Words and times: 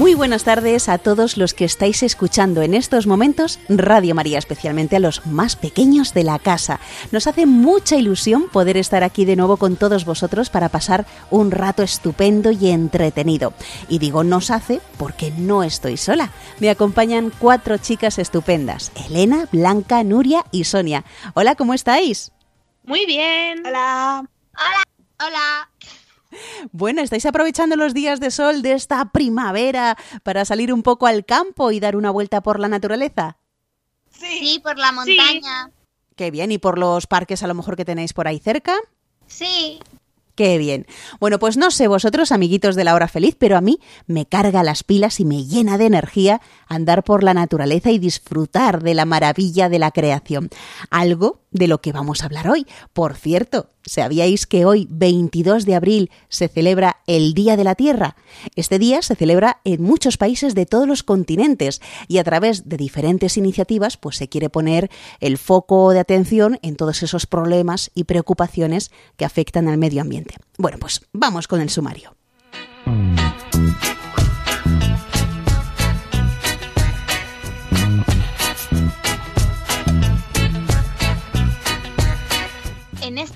Muy 0.00 0.14
buenas 0.14 0.44
tardes 0.44 0.88
a 0.88 0.96
todos 0.96 1.36
los 1.36 1.52
que 1.52 1.66
estáis 1.66 2.02
escuchando 2.02 2.62
en 2.62 2.72
estos 2.72 3.06
momentos 3.06 3.58
Radio 3.68 4.14
María, 4.14 4.38
especialmente 4.38 4.96
a 4.96 4.98
los 4.98 5.26
más 5.26 5.56
pequeños 5.56 6.14
de 6.14 6.24
la 6.24 6.38
casa. 6.38 6.80
Nos 7.12 7.26
hace 7.26 7.44
mucha 7.44 7.96
ilusión 7.96 8.48
poder 8.48 8.78
estar 8.78 9.04
aquí 9.04 9.26
de 9.26 9.36
nuevo 9.36 9.58
con 9.58 9.76
todos 9.76 10.06
vosotros 10.06 10.48
para 10.48 10.70
pasar 10.70 11.04
un 11.28 11.50
rato 11.50 11.82
estupendo 11.82 12.50
y 12.50 12.70
entretenido. 12.70 13.52
Y 13.90 13.98
digo 13.98 14.24
nos 14.24 14.50
hace 14.50 14.80
porque 14.96 15.32
no 15.36 15.62
estoy 15.62 15.98
sola. 15.98 16.30
Me 16.60 16.70
acompañan 16.70 17.30
cuatro 17.38 17.76
chicas 17.76 18.18
estupendas, 18.18 18.92
Elena, 19.06 19.48
Blanca, 19.52 20.02
Nuria 20.02 20.46
y 20.50 20.64
Sonia. 20.64 21.04
Hola, 21.34 21.56
¿cómo 21.56 21.74
estáis? 21.74 22.32
Muy 22.84 23.04
bien. 23.04 23.66
Hola. 23.66 24.24
Hola. 24.54 24.82
Hola. 25.26 25.68
Bueno, 26.72 27.02
¿estáis 27.02 27.26
aprovechando 27.26 27.76
los 27.76 27.94
días 27.94 28.20
de 28.20 28.30
sol 28.30 28.62
de 28.62 28.72
esta 28.72 29.10
primavera 29.12 29.96
para 30.22 30.44
salir 30.44 30.72
un 30.72 30.82
poco 30.82 31.06
al 31.06 31.24
campo 31.24 31.70
y 31.70 31.80
dar 31.80 31.96
una 31.96 32.10
vuelta 32.10 32.42
por 32.42 32.60
la 32.60 32.68
naturaleza? 32.68 33.36
Sí, 34.10 34.60
por 34.62 34.78
la 34.78 34.92
montaña. 34.92 35.70
Qué 36.16 36.30
bien, 36.30 36.52
¿y 36.52 36.58
por 36.58 36.78
los 36.78 37.06
parques 37.06 37.42
a 37.42 37.46
lo 37.46 37.54
mejor 37.54 37.76
que 37.76 37.84
tenéis 37.84 38.12
por 38.12 38.28
ahí 38.28 38.38
cerca? 38.38 38.74
Sí. 39.26 39.80
Qué 40.34 40.56
bien. 40.58 40.86
Bueno, 41.18 41.38
pues 41.38 41.56
no 41.56 41.70
sé 41.70 41.86
vosotros, 41.86 42.32
amiguitos 42.32 42.74
de 42.74 42.84
la 42.84 42.94
hora 42.94 43.08
feliz, 43.08 43.36
pero 43.38 43.56
a 43.58 43.60
mí 43.60 43.78
me 44.06 44.26
carga 44.26 44.62
las 44.62 44.84
pilas 44.84 45.20
y 45.20 45.24
me 45.24 45.44
llena 45.44 45.76
de 45.76 45.86
energía 45.86 46.40
andar 46.66 47.04
por 47.04 47.22
la 47.22 47.34
naturaleza 47.34 47.90
y 47.90 47.98
disfrutar 47.98 48.82
de 48.82 48.94
la 48.94 49.04
maravilla 49.04 49.68
de 49.68 49.78
la 49.78 49.90
creación. 49.90 50.48
Algo 50.90 51.40
de 51.50 51.68
lo 51.68 51.80
que 51.80 51.92
vamos 51.92 52.22
a 52.22 52.26
hablar 52.26 52.48
hoy. 52.48 52.66
Por 52.92 53.16
cierto, 53.16 53.68
¿sabíais 53.84 54.46
que 54.46 54.64
hoy, 54.64 54.86
22 54.90 55.64
de 55.64 55.74
abril, 55.74 56.10
se 56.28 56.48
celebra 56.48 56.98
el 57.06 57.34
Día 57.34 57.56
de 57.56 57.64
la 57.64 57.74
Tierra? 57.74 58.16
Este 58.56 58.78
día 58.78 59.02
se 59.02 59.16
celebra 59.16 59.60
en 59.64 59.82
muchos 59.82 60.16
países 60.16 60.54
de 60.54 60.66
todos 60.66 60.86
los 60.86 61.02
continentes 61.02 61.80
y 62.08 62.18
a 62.18 62.24
través 62.24 62.68
de 62.68 62.76
diferentes 62.76 63.36
iniciativas 63.36 63.96
pues 63.96 64.16
se 64.16 64.28
quiere 64.28 64.50
poner 64.50 64.90
el 65.20 65.38
foco 65.38 65.92
de 65.92 66.00
atención 66.00 66.58
en 66.62 66.76
todos 66.76 67.02
esos 67.02 67.26
problemas 67.26 67.90
y 67.94 68.04
preocupaciones 68.04 68.90
que 69.16 69.24
afectan 69.24 69.68
al 69.68 69.78
medio 69.78 70.02
ambiente. 70.02 70.36
Bueno, 70.58 70.78
pues 70.78 71.02
vamos 71.12 71.48
con 71.48 71.60
el 71.60 71.70
sumario. 71.70 72.14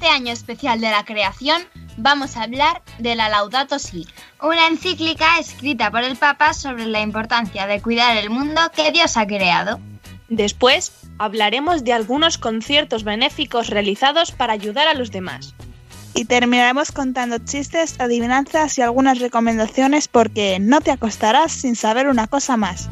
Este 0.04 0.14
año 0.14 0.32
especial 0.34 0.82
de 0.82 0.90
la 0.90 1.02
creación 1.06 1.62
vamos 1.96 2.36
a 2.36 2.42
hablar 2.42 2.82
de 2.98 3.14
la 3.14 3.30
Laudato 3.30 3.78
Si, 3.78 4.06
una 4.42 4.66
encíclica 4.66 5.38
escrita 5.38 5.90
por 5.90 6.04
el 6.04 6.16
Papa 6.16 6.52
sobre 6.52 6.84
la 6.84 7.00
importancia 7.00 7.66
de 7.66 7.80
cuidar 7.80 8.14
el 8.18 8.28
mundo 8.28 8.60
que 8.76 8.92
Dios 8.92 9.16
ha 9.16 9.26
creado. 9.26 9.80
Después 10.28 10.92
hablaremos 11.16 11.84
de 11.84 11.94
algunos 11.94 12.36
conciertos 12.36 13.02
benéficos 13.02 13.68
realizados 13.68 14.30
para 14.30 14.52
ayudar 14.52 14.88
a 14.88 14.94
los 14.94 15.10
demás. 15.10 15.54
Y 16.12 16.26
terminaremos 16.26 16.92
contando 16.92 17.38
chistes, 17.38 17.98
adivinanzas 17.98 18.76
y 18.76 18.82
algunas 18.82 19.20
recomendaciones 19.20 20.08
porque 20.08 20.58
no 20.60 20.82
te 20.82 20.90
acostarás 20.90 21.50
sin 21.50 21.76
saber 21.76 22.08
una 22.08 22.26
cosa 22.26 22.58
más. 22.58 22.90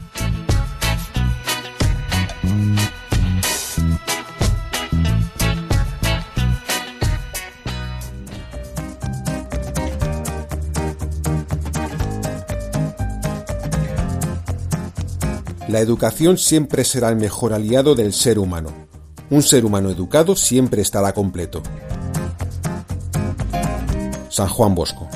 La 15.73 15.81
educación 15.81 16.37
siempre 16.37 16.85
será 16.85 17.09
el 17.09 17.17
mejor 17.17 17.55
aliado 17.55 17.95
del 17.95 18.13
ser 18.13 18.39
humano. 18.39 18.69
Un 19.31 19.43
ser 19.43 19.65
humano 19.65 19.89
educado 19.89 20.37
siempre 20.37 20.83
estará 20.83 21.15
completo. 21.15 21.63
San 24.29 24.49
Juan 24.49 24.75
Bosco. 24.75 25.09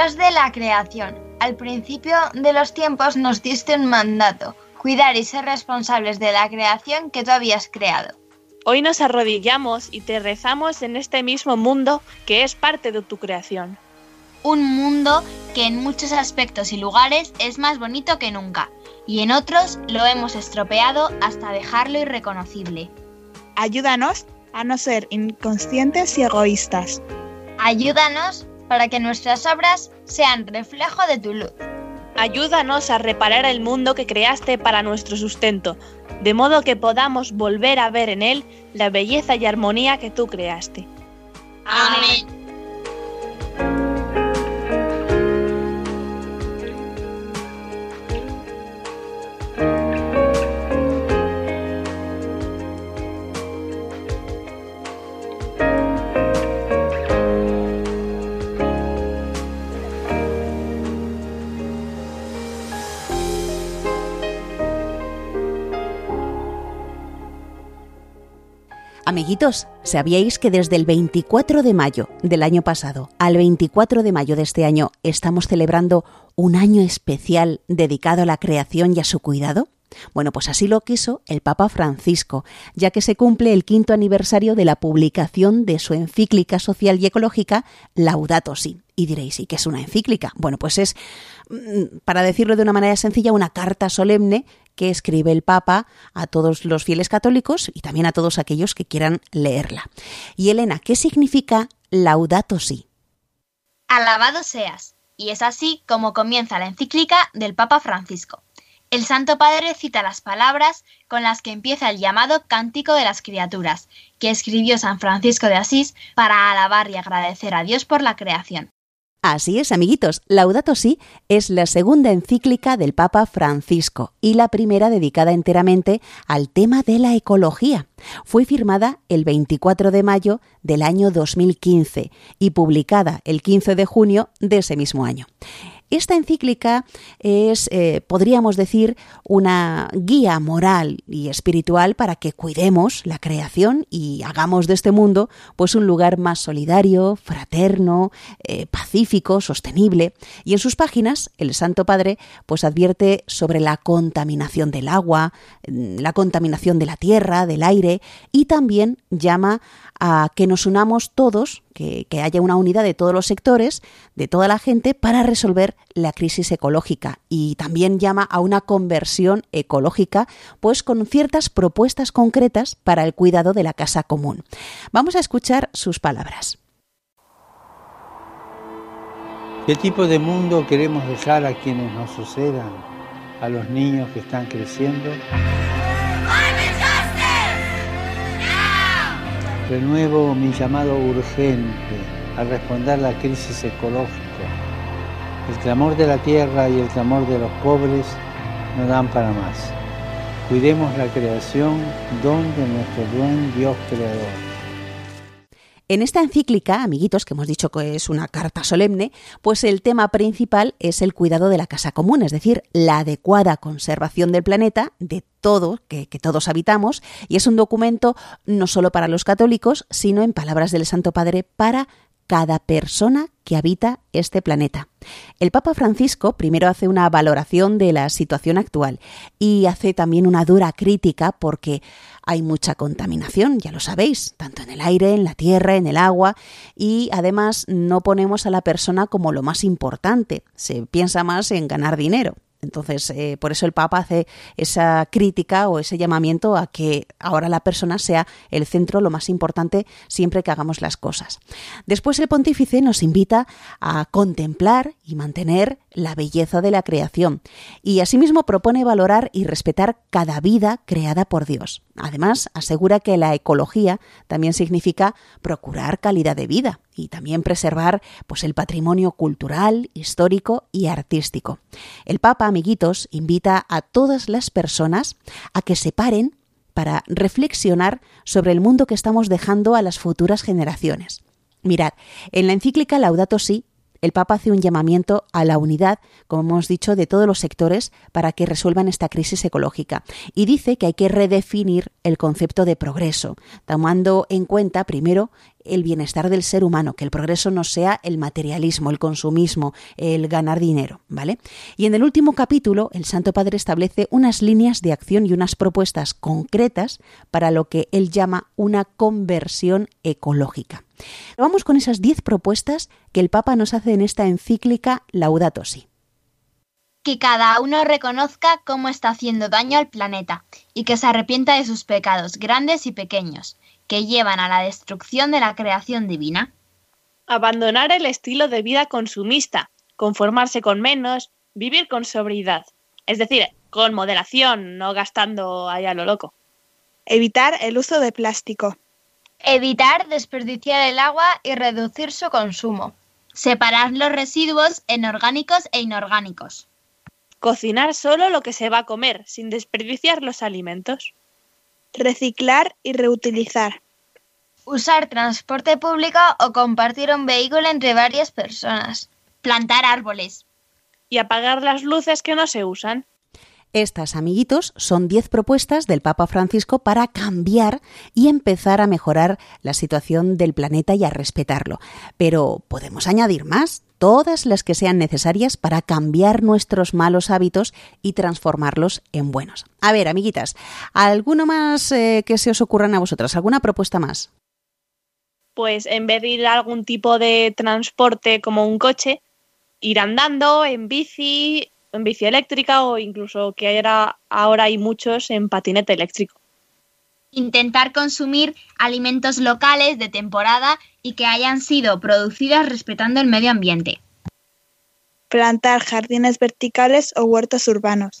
Dios 0.00 0.16
de 0.16 0.30
la 0.30 0.50
creación, 0.50 1.14
al 1.40 1.56
principio 1.56 2.16
de 2.32 2.54
los 2.54 2.72
tiempos 2.72 3.18
nos 3.18 3.42
diste 3.42 3.74
un 3.74 3.84
mandato, 3.84 4.56
cuidar 4.78 5.14
y 5.14 5.24
ser 5.24 5.44
responsables 5.44 6.18
de 6.18 6.32
la 6.32 6.48
creación 6.48 7.10
que 7.10 7.22
tú 7.22 7.30
habías 7.30 7.68
creado. 7.70 8.16
Hoy 8.64 8.80
nos 8.80 9.02
arrodillamos 9.02 9.88
y 9.90 10.00
te 10.00 10.18
rezamos 10.18 10.80
en 10.80 10.96
este 10.96 11.22
mismo 11.22 11.58
mundo 11.58 12.00
que 12.24 12.44
es 12.44 12.54
parte 12.54 12.92
de 12.92 13.02
tu 13.02 13.18
creación. 13.18 13.76
Un 14.42 14.64
mundo 14.64 15.22
que 15.54 15.66
en 15.66 15.76
muchos 15.82 16.12
aspectos 16.12 16.72
y 16.72 16.78
lugares 16.78 17.34
es 17.38 17.58
más 17.58 17.78
bonito 17.78 18.18
que 18.18 18.32
nunca, 18.32 18.70
y 19.06 19.20
en 19.20 19.30
otros 19.32 19.78
lo 19.88 20.06
hemos 20.06 20.34
estropeado 20.34 21.10
hasta 21.20 21.52
dejarlo 21.52 21.98
irreconocible. 21.98 22.88
Ayúdanos 23.56 24.24
a 24.54 24.64
no 24.64 24.78
ser 24.78 25.06
inconscientes 25.10 26.16
y 26.16 26.22
egoístas. 26.22 27.02
Ayúdanos 27.58 28.46
para 28.70 28.86
que 28.86 29.00
nuestras 29.00 29.46
obras 29.46 29.90
sean 30.04 30.46
reflejo 30.46 31.04
de 31.08 31.18
tu 31.18 31.34
luz. 31.34 31.50
Ayúdanos 32.16 32.88
a 32.88 32.98
reparar 32.98 33.44
el 33.44 33.60
mundo 33.60 33.96
que 33.96 34.06
creaste 34.06 34.58
para 34.58 34.84
nuestro 34.84 35.16
sustento, 35.16 35.76
de 36.22 36.34
modo 36.34 36.62
que 36.62 36.76
podamos 36.76 37.32
volver 37.32 37.80
a 37.80 37.90
ver 37.90 38.08
en 38.08 38.22
él 38.22 38.44
la 38.72 38.88
belleza 38.88 39.34
y 39.34 39.44
armonía 39.44 39.98
que 39.98 40.12
tú 40.12 40.28
creaste. 40.28 40.86
Amén. 41.66 42.39
Amiguitos, 69.10 69.66
¿sabíais 69.82 70.38
que 70.38 70.52
desde 70.52 70.76
el 70.76 70.84
24 70.84 71.64
de 71.64 71.74
mayo 71.74 72.08
del 72.22 72.44
año 72.44 72.62
pasado 72.62 73.10
al 73.18 73.36
24 73.36 74.04
de 74.04 74.12
mayo 74.12 74.36
de 74.36 74.42
este 74.42 74.64
año 74.64 74.92
estamos 75.02 75.48
celebrando 75.48 76.04
un 76.36 76.54
año 76.54 76.80
especial 76.80 77.60
dedicado 77.66 78.22
a 78.22 78.24
la 78.24 78.36
creación 78.36 78.96
y 78.96 79.00
a 79.00 79.04
su 79.04 79.18
cuidado? 79.18 79.66
Bueno, 80.14 80.30
pues 80.30 80.48
así 80.48 80.68
lo 80.68 80.80
quiso 80.82 81.22
el 81.26 81.40
Papa 81.40 81.68
Francisco, 81.68 82.44
ya 82.76 82.92
que 82.92 83.00
se 83.00 83.16
cumple 83.16 83.52
el 83.52 83.64
quinto 83.64 83.92
aniversario 83.92 84.54
de 84.54 84.64
la 84.64 84.76
publicación 84.76 85.66
de 85.66 85.80
su 85.80 85.94
encíclica 85.94 86.60
social 86.60 87.00
y 87.00 87.06
ecológica 87.06 87.64
Laudato 87.96 88.54
Si. 88.54 88.80
Y 88.94 89.06
diréis, 89.06 89.40
¿y 89.40 89.46
qué 89.46 89.56
es 89.56 89.66
una 89.66 89.80
encíclica? 89.80 90.32
Bueno, 90.36 90.56
pues 90.56 90.78
es, 90.78 90.94
mm, 91.48 91.98
para 92.04 92.22
decirlo 92.22 92.54
de 92.54 92.62
una 92.62 92.72
manera 92.72 92.94
sencilla, 92.94 93.32
una 93.32 93.50
carta 93.50 93.88
solemne 93.88 94.44
que 94.80 94.88
escribe 94.88 95.30
el 95.30 95.42
Papa 95.42 95.86
a 96.14 96.26
todos 96.26 96.64
los 96.64 96.84
fieles 96.84 97.10
católicos 97.10 97.70
y 97.74 97.82
también 97.82 98.06
a 98.06 98.12
todos 98.12 98.38
aquellos 98.38 98.74
que 98.74 98.86
quieran 98.86 99.20
leerla. 99.30 99.90
Y 100.36 100.48
Elena, 100.48 100.78
¿qué 100.78 100.96
significa 100.96 101.68
Laudato 101.90 102.58
Si? 102.58 102.86
Alabado 103.88 104.42
seas. 104.42 104.94
Y 105.18 105.28
es 105.28 105.42
así 105.42 105.82
como 105.86 106.14
comienza 106.14 106.58
la 106.58 106.64
encíclica 106.64 107.28
del 107.34 107.54
Papa 107.54 107.78
Francisco. 107.80 108.42
El 108.88 109.04
Santo 109.04 109.36
Padre 109.36 109.74
cita 109.74 110.02
las 110.02 110.22
palabras 110.22 110.82
con 111.08 111.22
las 111.24 111.42
que 111.42 111.52
empieza 111.52 111.90
el 111.90 111.98
llamado 111.98 112.44
Cántico 112.48 112.94
de 112.94 113.04
las 113.04 113.20
Criaturas, 113.20 113.90
que 114.18 114.30
escribió 114.30 114.78
San 114.78 114.98
Francisco 114.98 115.46
de 115.46 115.56
Asís 115.56 115.94
para 116.14 116.50
alabar 116.50 116.88
y 116.88 116.96
agradecer 116.96 117.54
a 117.54 117.64
Dios 117.64 117.84
por 117.84 118.00
la 118.00 118.16
creación. 118.16 118.70
Así 119.22 119.58
es, 119.58 119.70
amiguitos, 119.70 120.22
Laudato 120.28 120.74
Si 120.74 120.98
es 121.28 121.50
la 121.50 121.66
segunda 121.66 122.10
encíclica 122.10 122.78
del 122.78 122.94
Papa 122.94 123.26
Francisco 123.26 124.14
y 124.22 124.32
la 124.32 124.48
primera 124.48 124.88
dedicada 124.88 125.32
enteramente 125.32 126.00
al 126.26 126.48
tema 126.48 126.82
de 126.82 126.98
la 126.98 127.14
ecología. 127.14 127.86
Fue 128.24 128.46
firmada 128.46 129.00
el 129.10 129.24
24 129.24 129.90
de 129.90 130.02
mayo 130.02 130.40
del 130.62 130.80
año 130.80 131.10
2015 131.10 132.10
y 132.38 132.50
publicada 132.52 133.20
el 133.24 133.42
15 133.42 133.74
de 133.74 133.84
junio 133.84 134.30
de 134.40 134.56
ese 134.56 134.74
mismo 134.78 135.04
año. 135.04 135.26
Esta 135.90 136.14
encíclica 136.14 136.84
es, 137.18 137.68
eh, 137.72 138.00
podríamos 138.06 138.56
decir, 138.56 138.96
una 139.24 139.88
guía 139.92 140.38
moral 140.38 141.02
y 141.08 141.28
espiritual 141.28 141.96
para 141.96 142.14
que 142.14 142.32
cuidemos 142.32 143.04
la 143.04 143.18
creación 143.18 143.86
y 143.90 144.22
hagamos 144.22 144.68
de 144.68 144.74
este 144.74 144.92
mundo 144.92 145.28
pues 145.56 145.74
un 145.74 145.88
lugar 145.88 146.16
más 146.16 146.38
solidario, 146.38 147.16
fraterno, 147.16 148.12
eh, 148.44 148.66
pacífico, 148.66 149.40
sostenible. 149.40 150.14
Y 150.44 150.52
en 150.52 150.60
sus 150.60 150.76
páginas 150.76 151.30
el 151.38 151.54
Santo 151.54 151.84
Padre 151.84 152.18
pues 152.46 152.62
advierte 152.62 153.24
sobre 153.26 153.58
la 153.58 153.76
contaminación 153.76 154.70
del 154.70 154.86
agua, 154.86 155.32
mm, 155.66 155.98
la 155.98 156.12
contaminación 156.12 156.78
de 156.78 156.86
la 156.86 156.96
tierra, 156.96 157.46
del 157.46 157.64
aire 157.64 158.00
y 158.30 158.44
también 158.44 158.98
llama 159.10 159.60
a 160.00 160.30
que 160.34 160.46
nos 160.46 160.66
unamos 160.66 161.12
todos, 161.14 161.62
que, 161.74 162.06
haya 162.22 162.40
una 162.40 162.56
unidad 162.56 162.82
de 162.82 162.94
todos 162.94 163.12
los 163.12 163.26
sectores, 163.26 163.82
de 164.14 164.26
toda 164.26 164.48
la 164.48 164.58
gente, 164.58 164.94
para 164.94 165.22
resolver 165.22 165.76
la 165.94 166.12
crisis 166.12 166.50
ecológica. 166.50 167.20
Y 167.28 167.54
también 167.56 167.98
llama 167.98 168.22
a 168.22 168.40
una 168.40 168.62
conversión 168.62 169.44
ecológica, 169.52 170.26
pues 170.58 170.82
con 170.82 171.06
ciertas 171.06 171.50
propuestas 171.50 172.12
concretas 172.12 172.74
para 172.74 173.04
el 173.04 173.14
cuidado 173.14 173.52
de 173.52 173.62
la 173.62 173.74
casa 173.74 174.02
común. 174.02 174.42
Vamos 174.92 175.14
a 175.14 175.20
escuchar 175.20 175.70
sus 175.72 176.00
palabras. 176.00 176.58
¿Qué 179.66 179.76
tipo 179.76 180.06
de 180.06 180.18
mundo 180.18 180.66
queremos 180.66 181.06
dejar 181.06 181.44
a 181.44 181.54
quienes 181.54 181.92
nos 181.92 182.10
sucedan, 182.10 182.72
a 183.40 183.48
los 183.48 183.68
niños 183.68 184.08
que 184.12 184.20
están 184.20 184.46
creciendo? 184.46 185.10
Renuevo 189.70 190.34
mi 190.34 190.52
llamado 190.52 190.98
urgente 190.98 191.94
a 192.36 192.42
responder 192.42 192.98
la 192.98 193.16
crisis 193.20 193.62
ecológica. 193.62 194.48
El 195.48 195.56
clamor 195.58 195.96
de 195.96 196.08
la 196.08 196.18
tierra 196.18 196.68
y 196.68 196.80
el 196.80 196.88
clamor 196.88 197.24
de 197.28 197.38
los 197.38 197.50
pobres 197.62 198.04
no 198.76 198.88
dan 198.88 199.06
para 199.06 199.30
más. 199.30 199.72
Cuidemos 200.48 200.90
la 200.98 201.06
creación, 201.06 201.78
donde 202.20 202.66
nuestro 202.66 203.04
buen 203.16 203.54
Dios 203.56 203.76
creador. 203.88 204.49
En 205.90 206.02
esta 206.02 206.22
encíclica, 206.22 206.84
amiguitos, 206.84 207.24
que 207.24 207.34
hemos 207.34 207.48
dicho 207.48 207.68
que 207.70 207.96
es 207.96 208.08
una 208.08 208.28
carta 208.28 208.62
solemne, 208.62 209.10
pues 209.42 209.64
el 209.64 209.82
tema 209.82 210.06
principal 210.06 210.76
es 210.78 211.02
el 211.02 211.14
cuidado 211.14 211.48
de 211.48 211.58
la 211.58 211.66
casa 211.66 211.90
común, 211.90 212.22
es 212.22 212.30
decir, 212.30 212.62
la 212.72 212.98
adecuada 212.98 213.56
conservación 213.56 214.30
del 214.30 214.44
planeta, 214.44 214.92
de 215.00 215.24
todo, 215.40 215.80
que, 215.88 216.06
todos 216.06 216.46
habitamos, 216.46 217.02
y 217.26 217.34
es 217.34 217.48
un 217.48 217.56
documento 217.56 218.14
no 218.46 218.68
solo 218.68 218.92
para 218.92 219.08
los 219.08 219.24
católicos, 219.24 219.84
sino, 219.90 220.22
en 220.22 220.32
palabras 220.32 220.70
del 220.70 220.86
Santo 220.86 221.10
Padre, 221.10 221.42
para 221.42 221.88
cada 222.30 222.60
persona 222.60 223.26
que 223.42 223.56
habita 223.56 223.98
este 224.12 224.40
planeta. 224.40 224.86
El 225.40 225.50
Papa 225.50 225.74
Francisco 225.74 226.34
primero 226.34 226.68
hace 226.68 226.86
una 226.86 227.10
valoración 227.10 227.76
de 227.76 227.92
la 227.92 228.08
situación 228.08 228.56
actual 228.56 229.00
y 229.40 229.66
hace 229.66 229.94
también 229.94 230.28
una 230.28 230.44
dura 230.44 230.70
crítica 230.70 231.32
porque 231.32 231.82
hay 232.24 232.42
mucha 232.42 232.76
contaminación, 232.76 233.58
ya 233.58 233.72
lo 233.72 233.80
sabéis, 233.80 234.34
tanto 234.36 234.62
en 234.62 234.70
el 234.70 234.80
aire, 234.80 235.12
en 235.14 235.24
la 235.24 235.34
tierra, 235.34 235.74
en 235.74 235.88
el 235.88 235.96
agua 235.96 236.36
y 236.76 237.10
además 237.12 237.64
no 237.66 238.00
ponemos 238.00 238.46
a 238.46 238.50
la 238.50 238.60
persona 238.60 239.08
como 239.08 239.32
lo 239.32 239.42
más 239.42 239.64
importante, 239.64 240.44
se 240.54 240.86
piensa 240.86 241.24
más 241.24 241.50
en 241.50 241.66
ganar 241.66 241.96
dinero. 241.96 242.36
Entonces, 242.62 243.10
eh, 243.10 243.36
por 243.38 243.52
eso 243.52 243.66
el 243.66 243.72
Papa 243.72 243.98
hace 243.98 244.26
esa 244.56 245.06
crítica 245.10 245.68
o 245.68 245.78
ese 245.78 245.96
llamamiento 245.96 246.56
a 246.56 246.66
que 246.66 247.06
ahora 247.18 247.48
la 247.48 247.60
persona 247.60 247.98
sea 247.98 248.26
el 248.50 248.66
centro, 248.66 249.00
lo 249.00 249.10
más 249.10 249.28
importante, 249.28 249.86
siempre 250.08 250.42
que 250.42 250.50
hagamos 250.50 250.80
las 250.80 250.96
cosas. 250.96 251.40
Después 251.86 252.18
el 252.18 252.28
pontífice 252.28 252.82
nos 252.82 253.02
invita 253.02 253.46
a 253.80 254.04
contemplar 254.10 254.94
y 255.04 255.14
mantener 255.14 255.78
la 255.92 256.14
belleza 256.14 256.60
de 256.60 256.70
la 256.70 256.82
creación 256.82 257.40
y 257.82 258.00
asimismo 258.00 258.44
propone 258.44 258.84
valorar 258.84 259.30
y 259.32 259.44
respetar 259.44 259.98
cada 260.10 260.40
vida 260.40 260.80
creada 260.84 261.24
por 261.24 261.46
Dios. 261.46 261.82
Además, 262.02 262.48
asegura 262.54 263.00
que 263.00 263.16
la 263.16 263.34
ecología 263.34 264.00
también 264.26 264.52
significa 264.52 265.14
procurar 265.42 266.00
calidad 266.00 266.34
de 266.34 266.46
vida 266.46 266.80
y 266.94 267.08
también 267.08 267.42
preservar 267.42 268.02
pues 268.26 268.44
el 268.44 268.54
patrimonio 268.54 269.12
cultural, 269.12 269.90
histórico 269.94 270.64
y 270.72 270.86
artístico. 270.86 271.58
El 272.04 272.18
Papa, 272.18 272.46
amiguitos, 272.46 273.08
invita 273.10 273.66
a 273.68 273.82
todas 273.82 274.28
las 274.28 274.50
personas 274.50 275.16
a 275.52 275.62
que 275.62 275.76
se 275.76 275.92
paren 275.92 276.36
para 276.74 277.04
reflexionar 277.06 278.00
sobre 278.24 278.52
el 278.52 278.60
mundo 278.60 278.86
que 278.86 278.94
estamos 278.94 279.28
dejando 279.28 279.74
a 279.74 279.82
las 279.82 279.98
futuras 279.98 280.42
generaciones. 280.42 281.22
Mirad, 281.62 281.92
en 282.32 282.46
la 282.46 282.54
encíclica 282.54 282.98
Laudato 282.98 283.38
Si 283.38 283.64
el 284.02 284.12
Papa 284.12 284.34
hace 284.34 284.50
un 284.50 284.60
llamamiento 284.60 285.24
a 285.32 285.44
la 285.44 285.58
unidad, 285.58 285.98
como 286.26 286.42
hemos 286.42 286.68
dicho, 286.68 286.96
de 286.96 287.06
todos 287.06 287.26
los 287.26 287.38
sectores 287.38 287.92
para 288.12 288.32
que 288.32 288.46
resuelvan 288.46 288.88
esta 288.88 289.08
crisis 289.08 289.44
ecológica. 289.44 290.04
Y 290.34 290.46
dice 290.46 290.76
que 290.76 290.86
hay 290.86 290.94
que 290.94 291.08
redefinir 291.08 291.92
el 292.02 292.16
concepto 292.16 292.64
de 292.64 292.76
progreso, 292.76 293.36
tomando 293.66 294.26
en 294.30 294.46
cuenta 294.46 294.84
primero 294.84 295.30
el 295.64 295.82
bienestar 295.82 296.30
del 296.30 296.42
ser 296.42 296.64
humano, 296.64 296.94
que 296.94 297.04
el 297.04 297.10
progreso 297.10 297.50
no 297.50 297.64
sea 297.64 298.00
el 298.02 298.16
materialismo, 298.16 298.90
el 298.90 298.98
consumismo, 298.98 299.74
el 299.98 300.28
ganar 300.28 300.58
dinero, 300.58 301.00
¿vale? 301.08 301.38
Y 301.76 301.84
en 301.84 301.94
el 301.94 302.02
último 302.02 302.32
capítulo, 302.32 302.88
el 302.92 303.04
Santo 303.04 303.34
Padre 303.34 303.56
establece 303.56 304.08
unas 304.10 304.40
líneas 304.40 304.80
de 304.80 304.92
acción 304.92 305.26
y 305.26 305.34
unas 305.34 305.56
propuestas 305.56 306.14
concretas 306.14 307.00
para 307.30 307.50
lo 307.50 307.68
que 307.68 307.88
él 307.92 308.10
llama 308.10 308.48
una 308.56 308.84
conversión 308.84 309.88
ecológica. 310.02 310.84
Vamos 311.36 311.64
con 311.64 311.76
esas 311.76 312.00
diez 312.00 312.22
propuestas 312.22 312.88
que 313.12 313.20
el 313.20 313.28
Papa 313.28 313.56
nos 313.56 313.74
hace 313.74 313.92
en 313.92 314.00
esta 314.00 314.26
encíclica 314.26 315.04
Laudato 315.12 315.64
Si 315.64 315.90
que 317.02 317.18
cada 317.18 317.58
uno 317.60 317.84
reconozca 317.84 318.60
cómo 318.64 318.88
está 318.88 319.08
haciendo 319.08 319.48
daño 319.48 319.78
al 319.78 319.88
planeta 319.88 320.44
y 320.74 320.84
que 320.84 320.96
se 320.96 321.06
arrepienta 321.06 321.54
de 321.54 321.64
sus 321.64 321.84
pecados 321.84 322.36
grandes 322.36 322.86
y 322.86 322.92
pequeños, 322.92 323.56
que 323.86 324.06
llevan 324.06 324.38
a 324.38 324.48
la 324.48 324.62
destrucción 324.62 325.30
de 325.30 325.40
la 325.40 325.54
creación 325.54 326.08
divina. 326.08 326.52
Abandonar 327.26 327.90
el 327.92 328.06
estilo 328.06 328.48
de 328.48 328.62
vida 328.62 328.86
consumista, 328.86 329.70
conformarse 329.96 330.60
con 330.60 330.80
menos, 330.80 331.30
vivir 331.54 331.88
con 331.88 332.04
sobriedad, 332.04 332.66
es 333.06 333.18
decir, 333.18 333.46
con 333.70 333.94
moderación, 333.94 334.78
no 334.78 334.92
gastando 334.92 335.68
ahí 335.68 335.86
a 335.86 335.94
lo 335.94 336.04
loco. 336.04 336.34
Evitar 337.06 337.54
el 337.60 337.78
uso 337.78 337.98
de 338.00 338.12
plástico. 338.12 338.76
Evitar 339.42 340.06
desperdiciar 340.08 340.88
el 340.88 340.98
agua 340.98 341.40
y 341.42 341.54
reducir 341.54 342.12
su 342.12 342.28
consumo. 342.28 342.94
Separar 343.32 343.92
los 343.92 344.12
residuos 344.12 344.82
en 344.86 345.06
orgánicos 345.06 345.68
e 345.72 345.80
inorgánicos. 345.80 346.68
Cocinar 347.38 347.94
solo 347.94 348.28
lo 348.28 348.42
que 348.42 348.52
se 348.52 348.68
va 348.68 348.78
a 348.78 348.86
comer, 348.86 349.24
sin 349.26 349.48
desperdiciar 349.48 350.22
los 350.22 350.42
alimentos. 350.42 351.14
Reciclar 351.94 352.76
y 352.82 352.92
reutilizar. 352.92 353.82
Usar 354.66 355.08
transporte 355.08 355.78
público 355.78 356.18
o 356.38 356.52
compartir 356.52 357.10
un 357.10 357.24
vehículo 357.24 357.68
entre 357.70 357.94
varias 357.94 358.30
personas. 358.30 359.08
Plantar 359.40 359.86
árboles. 359.86 360.44
Y 361.08 361.16
apagar 361.16 361.62
las 361.62 361.82
luces 361.82 362.22
que 362.22 362.34
no 362.34 362.46
se 362.46 362.64
usan. 362.64 363.06
Estas, 363.72 364.16
amiguitos, 364.16 364.72
son 364.76 365.06
10 365.06 365.28
propuestas 365.28 365.86
del 365.86 366.00
Papa 366.00 366.26
Francisco 366.26 366.80
para 366.80 367.06
cambiar 367.06 367.80
y 368.14 368.26
empezar 368.26 368.80
a 368.80 368.88
mejorar 368.88 369.38
la 369.62 369.74
situación 369.74 370.36
del 370.36 370.54
planeta 370.54 370.96
y 370.96 371.04
a 371.04 371.10
respetarlo. 371.10 371.78
Pero 372.16 372.62
podemos 372.66 373.06
añadir 373.06 373.44
más, 373.44 373.84
todas 373.98 374.44
las 374.44 374.64
que 374.64 374.74
sean 374.74 374.98
necesarias 374.98 375.56
para 375.56 375.82
cambiar 375.82 376.42
nuestros 376.42 376.94
malos 376.94 377.30
hábitos 377.30 377.72
y 378.02 378.14
transformarlos 378.14 379.02
en 379.12 379.30
buenos. 379.30 379.66
A 379.80 379.92
ver, 379.92 380.08
amiguitas, 380.08 380.56
¿alguno 380.92 381.46
más 381.46 381.92
eh, 381.92 382.24
que 382.26 382.38
se 382.38 382.50
os 382.50 382.60
ocurran 382.60 382.96
a 382.96 382.98
vosotras? 382.98 383.36
¿Alguna 383.36 383.60
propuesta 383.60 384.00
más? 384.00 384.32
Pues 385.54 385.86
en 385.86 386.08
vez 386.08 386.22
de 386.22 386.28
ir 386.28 386.46
a 386.46 386.54
algún 386.54 386.84
tipo 386.84 387.20
de 387.20 387.54
transporte 387.56 388.40
como 388.40 388.66
un 388.66 388.78
coche, 388.80 389.22
ir 389.80 390.00
andando 390.00 390.64
en 390.64 390.88
bici, 390.88 391.70
en 391.92 392.04
bici 392.04 392.24
eléctrica 392.24 392.84
o 392.84 392.98
incluso 392.98 393.52
que 393.52 393.76
ahora, 393.76 394.18
ahora 394.28 394.64
hay 394.64 394.78
muchos 394.78 395.30
en 395.30 395.48
patinete 395.48 395.92
eléctrico. 395.92 396.40
Intentar 397.32 397.92
consumir 397.92 398.56
alimentos 398.78 399.38
locales 399.38 399.98
de 399.98 400.08
temporada 400.08 400.78
y 401.02 401.12
que 401.12 401.26
hayan 401.26 401.60
sido 401.60 402.00
producidas 402.00 402.68
respetando 402.68 403.20
el 403.20 403.28
medio 403.28 403.50
ambiente. 403.50 404.00
Plantar 405.28 405.82
jardines 405.84 406.38
verticales 406.38 407.12
o 407.16 407.24
huertos 407.24 407.68
urbanos. 407.68 408.18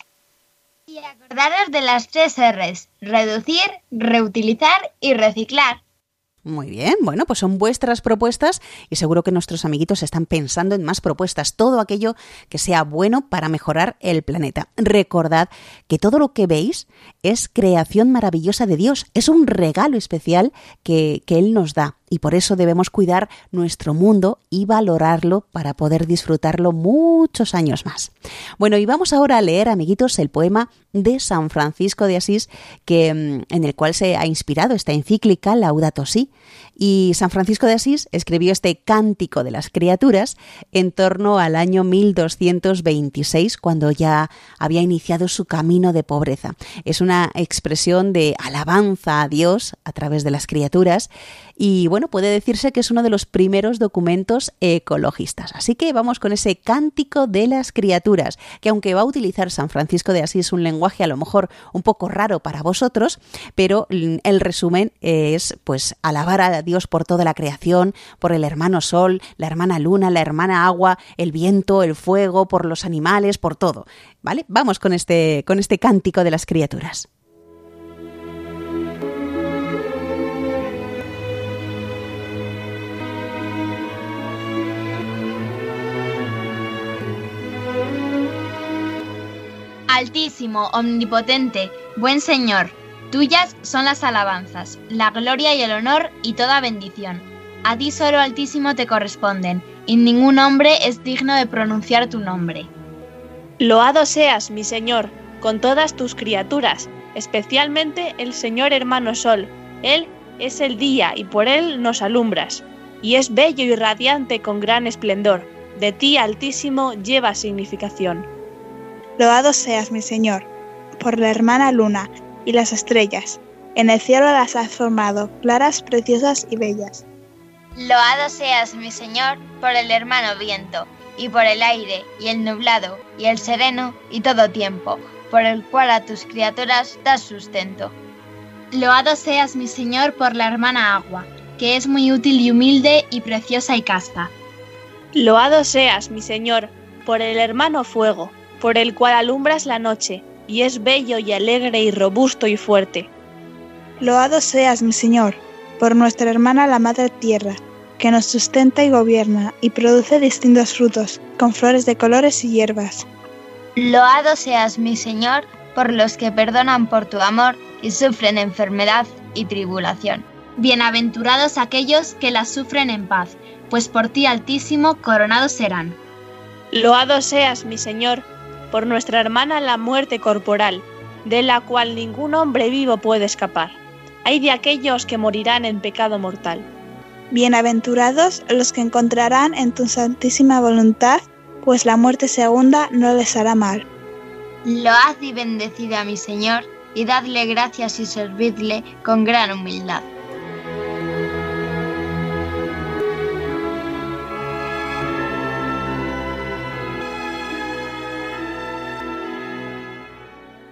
Y 0.86 0.98
acordaros 0.98 1.70
de 1.70 1.80
las 1.80 2.08
tres 2.08 2.36
R's, 2.36 2.88
reducir, 3.00 3.62
reutilizar 3.90 4.92
y 5.00 5.14
reciclar. 5.14 5.82
Muy 6.42 6.70
bien, 6.70 6.94
bueno, 7.02 7.26
pues 7.26 7.38
son 7.38 7.58
vuestras 7.58 8.00
propuestas 8.00 8.62
y 8.88 8.96
seguro 8.96 9.22
que 9.22 9.30
nuestros 9.30 9.66
amiguitos 9.66 10.02
están 10.02 10.24
pensando 10.24 10.74
en 10.74 10.82
más 10.82 11.02
propuestas, 11.02 11.54
todo 11.54 11.80
aquello 11.80 12.14
que 12.48 12.56
sea 12.56 12.82
bueno 12.82 13.28
para 13.28 13.50
mejorar 13.50 13.96
el 14.00 14.22
planeta. 14.22 14.70
Recordad 14.78 15.50
que 15.86 15.98
todo 15.98 16.18
lo 16.18 16.32
que 16.32 16.46
veis 16.46 16.88
es 17.22 17.50
creación 17.52 18.10
maravillosa 18.10 18.64
de 18.64 18.78
Dios, 18.78 19.04
es 19.12 19.28
un 19.28 19.46
regalo 19.46 19.98
especial 19.98 20.54
que, 20.82 21.22
que 21.26 21.38
Él 21.38 21.52
nos 21.52 21.74
da 21.74 21.99
y 22.10 22.18
por 22.18 22.34
eso 22.34 22.56
debemos 22.56 22.90
cuidar 22.90 23.30
nuestro 23.52 23.94
mundo 23.94 24.40
y 24.50 24.66
valorarlo 24.66 25.46
para 25.52 25.74
poder 25.74 26.08
disfrutarlo 26.08 26.72
muchos 26.72 27.54
años 27.54 27.86
más. 27.86 28.10
Bueno, 28.58 28.76
y 28.76 28.84
vamos 28.84 29.12
ahora 29.12 29.38
a 29.38 29.42
leer, 29.42 29.68
amiguitos, 29.68 30.18
el 30.18 30.28
poema 30.28 30.68
de 30.92 31.20
San 31.20 31.50
Francisco 31.50 32.06
de 32.06 32.16
Asís, 32.16 32.50
que, 32.84 33.14
mm, 33.14 33.54
en 33.54 33.64
el 33.64 33.76
cual 33.76 33.94
se 33.94 34.16
ha 34.16 34.26
inspirado 34.26 34.74
esta 34.74 34.92
encíclica 34.92 35.54
Laudato 35.54 36.04
Si. 36.04 36.30
Y 36.76 37.12
San 37.14 37.30
Francisco 37.30 37.66
de 37.66 37.74
Asís 37.74 38.08
escribió 38.10 38.52
este 38.52 38.80
Cántico 38.82 39.44
de 39.44 39.50
las 39.50 39.68
Criaturas 39.68 40.36
en 40.72 40.92
torno 40.92 41.38
al 41.38 41.54
año 41.54 41.84
1226, 41.84 43.58
cuando 43.58 43.90
ya 43.92 44.30
había 44.58 44.80
iniciado 44.80 45.28
su 45.28 45.44
camino 45.44 45.92
de 45.92 46.02
pobreza. 46.02 46.56
Es 46.84 47.00
una 47.00 47.30
expresión 47.34 48.12
de 48.12 48.34
alabanza 48.38 49.22
a 49.22 49.28
Dios 49.28 49.76
a 49.84 49.92
través 49.92 50.24
de 50.24 50.30
las 50.30 50.46
criaturas 50.46 51.10
y 51.62 51.88
bueno, 51.88 52.08
puede 52.08 52.30
decirse 52.30 52.72
que 52.72 52.80
es 52.80 52.90
uno 52.90 53.02
de 53.02 53.10
los 53.10 53.26
primeros 53.26 53.78
documentos 53.78 54.54
ecologistas. 54.62 55.52
Así 55.54 55.74
que 55.74 55.92
vamos 55.92 56.18
con 56.18 56.32
ese 56.32 56.56
Cántico 56.56 57.26
de 57.26 57.48
las 57.48 57.70
Criaturas, 57.70 58.38
que 58.62 58.70
aunque 58.70 58.94
va 58.94 59.02
a 59.02 59.04
utilizar 59.04 59.50
San 59.50 59.68
Francisco 59.68 60.14
de 60.14 60.22
Asís 60.22 60.54
un 60.54 60.62
lenguaje 60.62 61.04
a 61.04 61.06
lo 61.06 61.18
mejor 61.18 61.50
un 61.74 61.82
poco 61.82 62.08
raro 62.08 62.40
para 62.40 62.62
vosotros, 62.62 63.18
pero 63.54 63.86
el 63.90 64.40
resumen 64.40 64.92
es 65.02 65.58
pues 65.62 65.96
alabar 66.00 66.40
a 66.40 66.62
Dios 66.62 66.86
por 66.86 67.04
toda 67.04 67.24
la 67.24 67.34
creación, 67.34 67.94
por 68.18 68.32
el 68.32 68.44
hermano 68.44 68.80
sol, 68.80 69.20
la 69.36 69.46
hermana 69.46 69.78
luna, 69.78 70.08
la 70.08 70.22
hermana 70.22 70.64
agua, 70.64 70.98
el 71.18 71.30
viento, 71.30 71.82
el 71.82 71.94
fuego, 71.94 72.48
por 72.48 72.64
los 72.64 72.86
animales, 72.86 73.36
por 73.36 73.54
todo. 73.54 73.84
¿Vale? 74.22 74.46
Vamos 74.48 74.78
con 74.78 74.94
este, 74.94 75.44
con 75.46 75.58
este 75.58 75.78
cántico 75.78 76.24
de 76.24 76.30
las 76.30 76.46
criaturas. 76.46 77.10
Altísimo, 90.00 90.70
omnipotente, 90.72 91.70
buen 91.96 92.22
Señor, 92.22 92.70
tuyas 93.12 93.54
son 93.60 93.84
las 93.84 94.02
alabanzas, 94.02 94.78
la 94.88 95.10
gloria 95.10 95.54
y 95.54 95.60
el 95.60 95.72
honor 95.72 96.10
y 96.22 96.32
toda 96.32 96.62
bendición. 96.62 97.20
A 97.64 97.76
ti 97.76 97.90
solo 97.90 98.18
Altísimo 98.18 98.74
te 98.74 98.86
corresponden, 98.86 99.62
y 99.84 99.96
ningún 99.96 100.38
hombre 100.38 100.88
es 100.88 101.04
digno 101.04 101.36
de 101.36 101.44
pronunciar 101.44 102.08
tu 102.08 102.18
nombre. 102.18 102.66
Loado 103.58 104.06
seas, 104.06 104.50
mi 104.50 104.64
Señor, 104.64 105.10
con 105.40 105.60
todas 105.60 105.94
tus 105.94 106.14
criaturas, 106.14 106.88
especialmente 107.14 108.14
el 108.16 108.32
Señor 108.32 108.72
hermano 108.72 109.14
Sol. 109.14 109.46
Él 109.82 110.06
es 110.38 110.62
el 110.62 110.78
día 110.78 111.12
y 111.14 111.24
por 111.24 111.46
él 111.46 111.82
nos 111.82 112.00
alumbras, 112.00 112.64
y 113.02 113.16
es 113.16 113.34
bello 113.34 113.64
y 113.64 113.76
radiante 113.76 114.40
con 114.40 114.60
gran 114.60 114.86
esplendor. 114.86 115.46
De 115.78 115.92
ti, 115.92 116.16
Altísimo, 116.16 116.94
lleva 116.94 117.34
significación. 117.34 118.39
Loado 119.20 119.52
seas, 119.52 119.90
mi 119.90 120.00
Señor, 120.00 120.46
por 120.98 121.18
la 121.18 121.30
hermana 121.30 121.72
luna 121.72 122.08
y 122.46 122.52
las 122.52 122.72
estrellas. 122.72 123.38
En 123.74 123.90
el 123.90 124.00
cielo 124.00 124.24
las 124.24 124.56
has 124.56 124.74
formado, 124.74 125.30
claras, 125.42 125.82
preciosas 125.82 126.46
y 126.48 126.56
bellas. 126.56 127.04
Loado 127.76 128.30
seas, 128.30 128.74
mi 128.74 128.90
Señor, 128.90 129.36
por 129.60 129.72
el 129.72 129.90
hermano 129.90 130.38
viento, 130.38 130.86
y 131.18 131.28
por 131.28 131.44
el 131.44 131.62
aire, 131.62 132.02
y 132.18 132.28
el 132.28 132.42
nublado, 132.42 132.98
y 133.18 133.26
el 133.26 133.36
sereno, 133.36 133.94
y 134.10 134.22
todo 134.22 134.50
tiempo, 134.52 134.98
por 135.30 135.42
el 135.42 135.62
cual 135.66 135.90
a 135.90 136.00
tus 136.00 136.24
criaturas 136.24 136.98
das 137.04 137.20
sustento. 137.20 137.92
Loado 138.72 139.16
seas, 139.16 139.54
mi 139.54 139.68
Señor, 139.68 140.14
por 140.14 140.34
la 140.34 140.46
hermana 140.46 140.96
agua, 140.96 141.26
que 141.58 141.76
es 141.76 141.86
muy 141.86 142.10
útil 142.10 142.40
y 142.40 142.52
humilde, 142.52 143.04
y 143.10 143.20
preciosa 143.20 143.76
y 143.76 143.82
casta. 143.82 144.30
Loado 145.12 145.62
seas, 145.62 146.08
mi 146.08 146.22
Señor, 146.22 146.70
por 147.04 147.20
el 147.20 147.36
hermano 147.36 147.84
fuego, 147.84 148.30
por 148.60 148.78
el 148.78 148.94
cual 148.94 149.14
alumbras 149.14 149.66
la 149.66 149.78
noche, 149.78 150.22
y 150.46 150.62
es 150.62 150.82
bello 150.82 151.18
y 151.18 151.32
alegre 151.32 151.80
y 151.80 151.90
robusto 151.90 152.46
y 152.46 152.56
fuerte. 152.56 153.08
Loado 154.00 154.40
seas, 154.40 154.82
mi 154.82 154.92
Señor, 154.92 155.34
por 155.78 155.96
nuestra 155.96 156.30
hermana 156.30 156.66
la 156.66 156.78
Madre 156.78 157.08
Tierra, 157.08 157.54
que 157.98 158.10
nos 158.10 158.26
sustenta 158.26 158.82
y 158.82 158.90
gobierna, 158.90 159.54
y 159.60 159.70
produce 159.70 160.20
distintos 160.20 160.74
frutos, 160.74 161.20
con 161.38 161.52
flores 161.52 161.86
de 161.86 161.96
colores 161.96 162.44
y 162.44 162.50
hierbas. 162.50 163.06
Loado 163.76 164.36
seas, 164.36 164.78
mi 164.78 164.96
Señor, 164.96 165.44
por 165.74 165.92
los 165.92 166.16
que 166.16 166.32
perdonan 166.32 166.88
por 166.88 167.06
tu 167.06 167.20
amor 167.20 167.56
y 167.82 167.90
sufren 167.90 168.38
enfermedad 168.38 169.06
y 169.34 169.44
tribulación. 169.44 170.24
Bienaventurados 170.56 171.56
aquellos 171.58 172.14
que 172.14 172.30
las 172.30 172.48
sufren 172.48 172.90
en 172.90 173.06
paz, 173.06 173.36
pues 173.70 173.88
por 173.88 174.08
ti 174.08 174.26
altísimo 174.26 174.96
coronados 174.96 175.52
serán. 175.52 175.94
Loado 176.72 177.22
seas, 177.22 177.64
mi 177.64 177.78
Señor, 177.78 178.22
por 178.70 178.86
nuestra 178.86 179.20
hermana 179.20 179.60
la 179.60 179.76
muerte 179.76 180.18
corporal, 180.18 180.82
de 181.24 181.42
la 181.42 181.60
cual 181.60 181.94
ningún 181.94 182.34
hombre 182.34 182.70
vivo 182.70 182.96
puede 182.96 183.24
escapar. 183.24 183.70
Hay 184.24 184.40
de 184.40 184.50
aquellos 184.50 185.06
que 185.06 185.18
morirán 185.18 185.64
en 185.64 185.80
pecado 185.80 186.18
mortal. 186.18 186.60
Bienaventurados 187.30 188.42
los 188.48 188.72
que 188.72 188.80
encontrarán 188.80 189.54
en 189.54 189.72
tu 189.72 189.86
santísima 189.86 190.60
voluntad, 190.60 191.20
pues 191.64 191.84
la 191.84 191.96
muerte 191.96 192.28
segunda 192.28 192.88
no 192.90 193.14
les 193.14 193.36
hará 193.36 193.54
mal. 193.54 193.86
Load 194.64 195.20
y 195.20 195.32
bendecid 195.32 195.92
a 195.92 196.04
mi 196.04 196.16
Señor, 196.16 196.64
y 196.94 197.04
dadle 197.04 197.46
gracias 197.46 198.00
y 198.00 198.06
servidle 198.06 198.82
con 199.04 199.24
gran 199.24 199.52
humildad. 199.52 200.02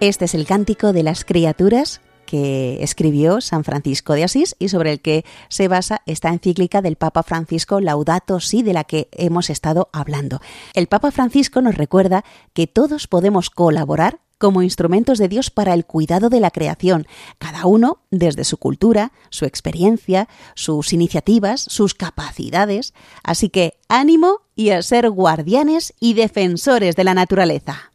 Este 0.01 0.27
es 0.27 0.35
el 0.37 0.47
cántico 0.47 0.93
de 0.93 1.03
las 1.03 1.25
criaturas 1.25 2.01
que 2.25 2.85
escribió 2.85 3.41
San 3.41 3.65
Francisco 3.65 4.13
de 4.13 4.23
Asís 4.23 4.55
y 4.61 4.69
sobre 4.69 4.93
el 4.93 5.01
que 5.01 5.25
se 5.49 5.67
basa 5.67 6.03
esta 6.07 6.29
encíclica 6.29 6.83
del 6.83 6.95
Papa 6.95 7.25
Francisco 7.25 7.81
Laudato 7.81 8.39
Si 8.39 8.63
de 8.63 8.75
la 8.75 8.85
que 8.85 9.09
hemos 9.11 9.51
estado 9.51 9.89
hablando. 9.93 10.41
El 10.75 10.87
Papa 10.87 11.11
Francisco 11.11 11.61
nos 11.63 11.75
recuerda 11.75 12.25
que 12.53 12.69
todos 12.69 13.09
podemos 13.09 13.51
colaborar 13.51 14.21
como 14.39 14.63
instrumentos 14.63 15.19
de 15.19 15.27
Dios 15.27 15.51
para 15.51 15.75
el 15.75 15.85
cuidado 15.85 16.29
de 16.31 16.39
la 16.39 16.53
creación, 16.53 17.09
cada 17.39 17.67
uno 17.67 18.03
desde 18.13 18.45
su 18.45 18.57
cultura, 18.57 19.11
su 19.31 19.47
experiencia, 19.47 20.29
sus 20.55 20.93
iniciativas, 20.93 21.63
sus 21.63 21.95
capacidades. 21.95 22.95
Así 23.25 23.49
que 23.49 23.81
ánimo 23.89 24.43
y 24.55 24.71
a 24.71 24.81
ser 24.83 25.11
guardianes 25.11 25.93
y 25.99 26.15
defensores 26.15 26.95
de 26.95 27.03
la 27.03 27.15
naturaleza. 27.15 27.91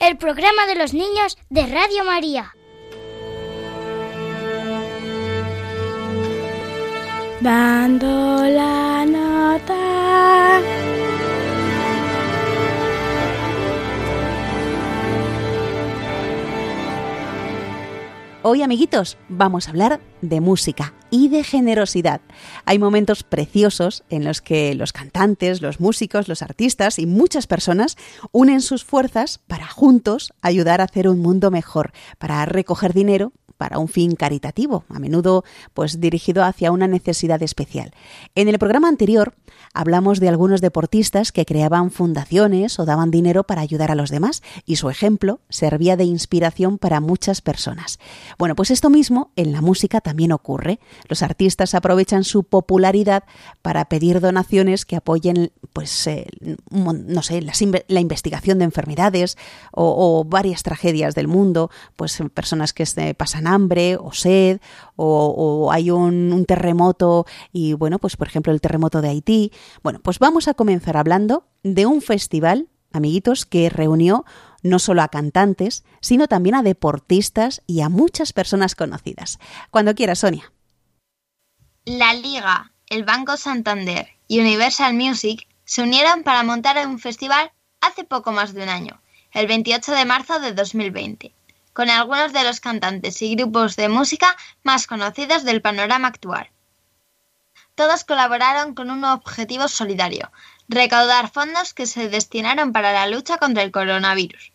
El 0.00 0.18
programa 0.18 0.66
de 0.66 0.74
los 0.74 0.92
niños 0.92 1.38
de 1.48 1.66
Radio 1.66 2.04
María. 2.04 2.54
Dando 7.40 8.44
la 8.44 9.06
nota. 9.06 10.93
Hoy, 18.46 18.60
amiguitos, 18.60 19.16
vamos 19.30 19.66
a 19.66 19.70
hablar 19.70 20.00
de 20.20 20.42
música 20.42 20.92
y 21.08 21.30
de 21.30 21.44
generosidad. 21.44 22.20
Hay 22.66 22.78
momentos 22.78 23.22
preciosos 23.22 24.04
en 24.10 24.22
los 24.22 24.42
que 24.42 24.74
los 24.74 24.92
cantantes, 24.92 25.62
los 25.62 25.80
músicos, 25.80 26.28
los 26.28 26.42
artistas 26.42 26.98
y 26.98 27.06
muchas 27.06 27.46
personas 27.46 27.96
unen 28.32 28.60
sus 28.60 28.84
fuerzas 28.84 29.40
para 29.46 29.66
juntos 29.66 30.34
ayudar 30.42 30.82
a 30.82 30.84
hacer 30.84 31.08
un 31.08 31.20
mundo 31.20 31.50
mejor, 31.50 31.92
para 32.18 32.44
recoger 32.44 32.92
dinero 32.92 33.32
para 33.64 33.78
un 33.78 33.88
fin 33.88 34.14
caritativo, 34.14 34.84
a 34.90 34.98
menudo 34.98 35.42
pues 35.72 35.98
dirigido 35.98 36.44
hacia 36.44 36.70
una 36.70 36.86
necesidad 36.86 37.42
especial. 37.42 37.94
En 38.34 38.48
el 38.48 38.58
programa 38.58 38.88
anterior 38.88 39.32
hablamos 39.72 40.20
de 40.20 40.28
algunos 40.28 40.60
deportistas 40.60 41.32
que 41.32 41.46
creaban 41.46 41.90
fundaciones 41.90 42.78
o 42.78 42.84
daban 42.84 43.10
dinero 43.10 43.44
para 43.44 43.62
ayudar 43.62 43.90
a 43.90 43.94
los 43.94 44.10
demás 44.10 44.42
y 44.66 44.76
su 44.76 44.90
ejemplo 44.90 45.40
servía 45.48 45.96
de 45.96 46.04
inspiración 46.04 46.76
para 46.76 47.00
muchas 47.00 47.40
personas. 47.40 47.98
Bueno, 48.36 48.54
pues 48.54 48.70
esto 48.70 48.90
mismo 48.90 49.30
en 49.34 49.52
la 49.52 49.62
música 49.62 50.02
también 50.02 50.32
ocurre. 50.32 50.78
Los 51.08 51.22
artistas 51.22 51.74
aprovechan 51.74 52.22
su 52.22 52.44
popularidad 52.44 53.24
para 53.62 53.86
pedir 53.86 54.20
donaciones 54.20 54.84
que 54.84 54.96
apoyen 54.96 55.52
pues 55.72 56.06
eh, 56.06 56.26
no 56.70 57.22
sé, 57.22 57.42
la, 57.42 58.00
investigación 58.00 58.58
de 58.58 58.64
enfermedades 58.64 59.36
o, 59.72 60.24
varias 60.24 60.62
tragedias 60.62 61.14
del 61.14 61.28
mundo, 61.28 61.70
pues 61.96 62.22
personas 62.32 62.72
que 62.72 62.86
se 62.86 63.14
pasan 63.14 63.46
hambre 63.54 63.96
o 63.96 64.12
sed 64.12 64.60
o, 64.96 65.70
hay 65.72 65.90
un, 65.90 66.44
terremoto 66.46 67.26
y 67.52 67.72
bueno, 67.72 67.98
pues 67.98 68.16
por 68.16 68.26
ejemplo 68.26 68.52
el 68.52 68.60
terremoto 68.60 69.00
de 69.00 69.08
Haití. 69.08 69.52
Bueno, 69.82 70.00
pues 70.00 70.18
vamos 70.18 70.48
a 70.48 70.54
comenzar 70.54 70.96
hablando 70.96 71.46
de 71.62 71.86
un 71.86 72.02
festival, 72.02 72.68
amiguitos, 72.92 73.46
que 73.46 73.70
reunió 73.70 74.24
no 74.62 74.78
solo 74.78 75.02
a 75.02 75.08
cantantes, 75.08 75.84
sino 76.00 76.26
también 76.26 76.54
a 76.54 76.62
deportistas 76.62 77.62
y 77.66 77.80
a 77.80 77.88
muchas 77.88 78.32
personas 78.32 78.74
conocidas. 78.74 79.38
Cuando 79.70 79.94
quieras, 79.94 80.20
Sonia. 80.20 80.52
La 81.84 82.14
Liga, 82.14 82.72
el 82.88 83.04
Banco 83.04 83.36
Santander 83.36 84.08
y 84.26 84.40
Universal 84.40 84.94
Music 84.94 85.46
se 85.64 85.82
unieron 85.82 86.22
para 86.22 86.42
montar 86.42 86.86
un 86.86 86.98
festival 86.98 87.52
hace 87.80 88.04
poco 88.04 88.32
más 88.32 88.54
de 88.54 88.62
un 88.62 88.68
año, 88.70 89.00
el 89.32 89.46
28 89.46 89.92
de 89.92 90.04
marzo 90.04 90.40
de 90.40 90.52
2020 90.52 91.34
con 91.74 91.90
algunos 91.90 92.32
de 92.32 92.44
los 92.44 92.60
cantantes 92.60 93.20
y 93.20 93.34
grupos 93.34 93.76
de 93.76 93.90
música 93.90 94.34
más 94.62 94.86
conocidos 94.86 95.44
del 95.44 95.60
panorama 95.60 96.08
actual. 96.08 96.48
Todos 97.74 98.04
colaboraron 98.04 98.74
con 98.74 98.90
un 98.90 99.04
objetivo 99.04 99.66
solidario, 99.66 100.30
recaudar 100.68 101.30
fondos 101.30 101.74
que 101.74 101.86
se 101.86 102.08
destinaron 102.08 102.72
para 102.72 102.92
la 102.92 103.08
lucha 103.08 103.36
contra 103.38 103.64
el 103.64 103.72
coronavirus. 103.72 104.52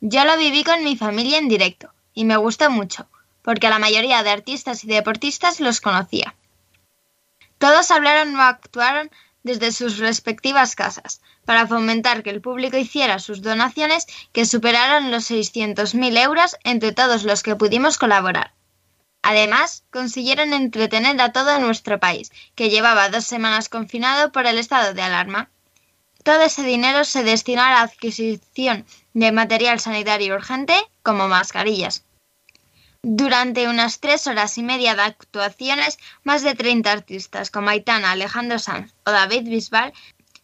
Yo 0.00 0.24
lo 0.24 0.36
viví 0.38 0.64
con 0.64 0.82
mi 0.82 0.96
familia 0.96 1.38
en 1.38 1.48
directo 1.48 1.92
y 2.14 2.24
me 2.24 2.36
gustó 2.36 2.70
mucho, 2.70 3.06
porque 3.42 3.68
la 3.68 3.78
mayoría 3.78 4.22
de 4.22 4.30
artistas 4.30 4.82
y 4.84 4.88
deportistas 4.88 5.60
los 5.60 5.80
conocía. 5.82 6.34
Todos 7.58 7.90
hablaron 7.90 8.34
o 8.34 8.42
actuaron 8.42 9.10
desde 9.42 9.70
sus 9.70 9.98
respectivas 9.98 10.74
casas, 10.74 11.20
para 11.44 11.66
fomentar 11.66 12.22
que 12.22 12.30
el 12.30 12.40
público 12.40 12.76
hiciera 12.76 13.18
sus 13.18 13.42
donaciones 13.42 14.06
que 14.32 14.46
superaron 14.46 15.10
los 15.10 15.30
600.000 15.30 16.22
euros 16.22 16.56
entre 16.64 16.92
todos 16.92 17.24
los 17.24 17.42
que 17.42 17.56
pudimos 17.56 17.98
colaborar. 17.98 18.52
Además, 19.22 19.84
consiguieron 19.90 20.52
entretener 20.52 21.20
a 21.20 21.32
todo 21.32 21.58
nuestro 21.60 22.00
país, 22.00 22.32
que 22.56 22.70
llevaba 22.70 23.08
dos 23.08 23.24
semanas 23.24 23.68
confinado 23.68 24.32
por 24.32 24.46
el 24.46 24.58
estado 24.58 24.94
de 24.94 25.02
alarma. 25.02 25.48
Todo 26.24 26.42
ese 26.42 26.64
dinero 26.64 27.04
se 27.04 27.22
destinó 27.22 27.62
a 27.62 27.70
la 27.70 27.82
adquisición 27.82 28.84
de 29.14 29.32
material 29.32 29.78
sanitario 29.78 30.34
urgente, 30.34 30.74
como 31.02 31.28
mascarillas. 31.28 32.04
Durante 33.04 33.68
unas 33.68 33.98
tres 33.98 34.28
horas 34.28 34.58
y 34.58 34.62
media 34.62 34.94
de 34.94 35.02
actuaciones, 35.02 35.98
más 36.22 36.42
de 36.42 36.54
30 36.54 36.92
artistas 36.92 37.50
como 37.50 37.70
Aitana, 37.70 38.12
Alejandro 38.12 38.60
Sanz 38.60 38.94
o 39.04 39.10
David 39.10 39.48
Bisbal 39.48 39.92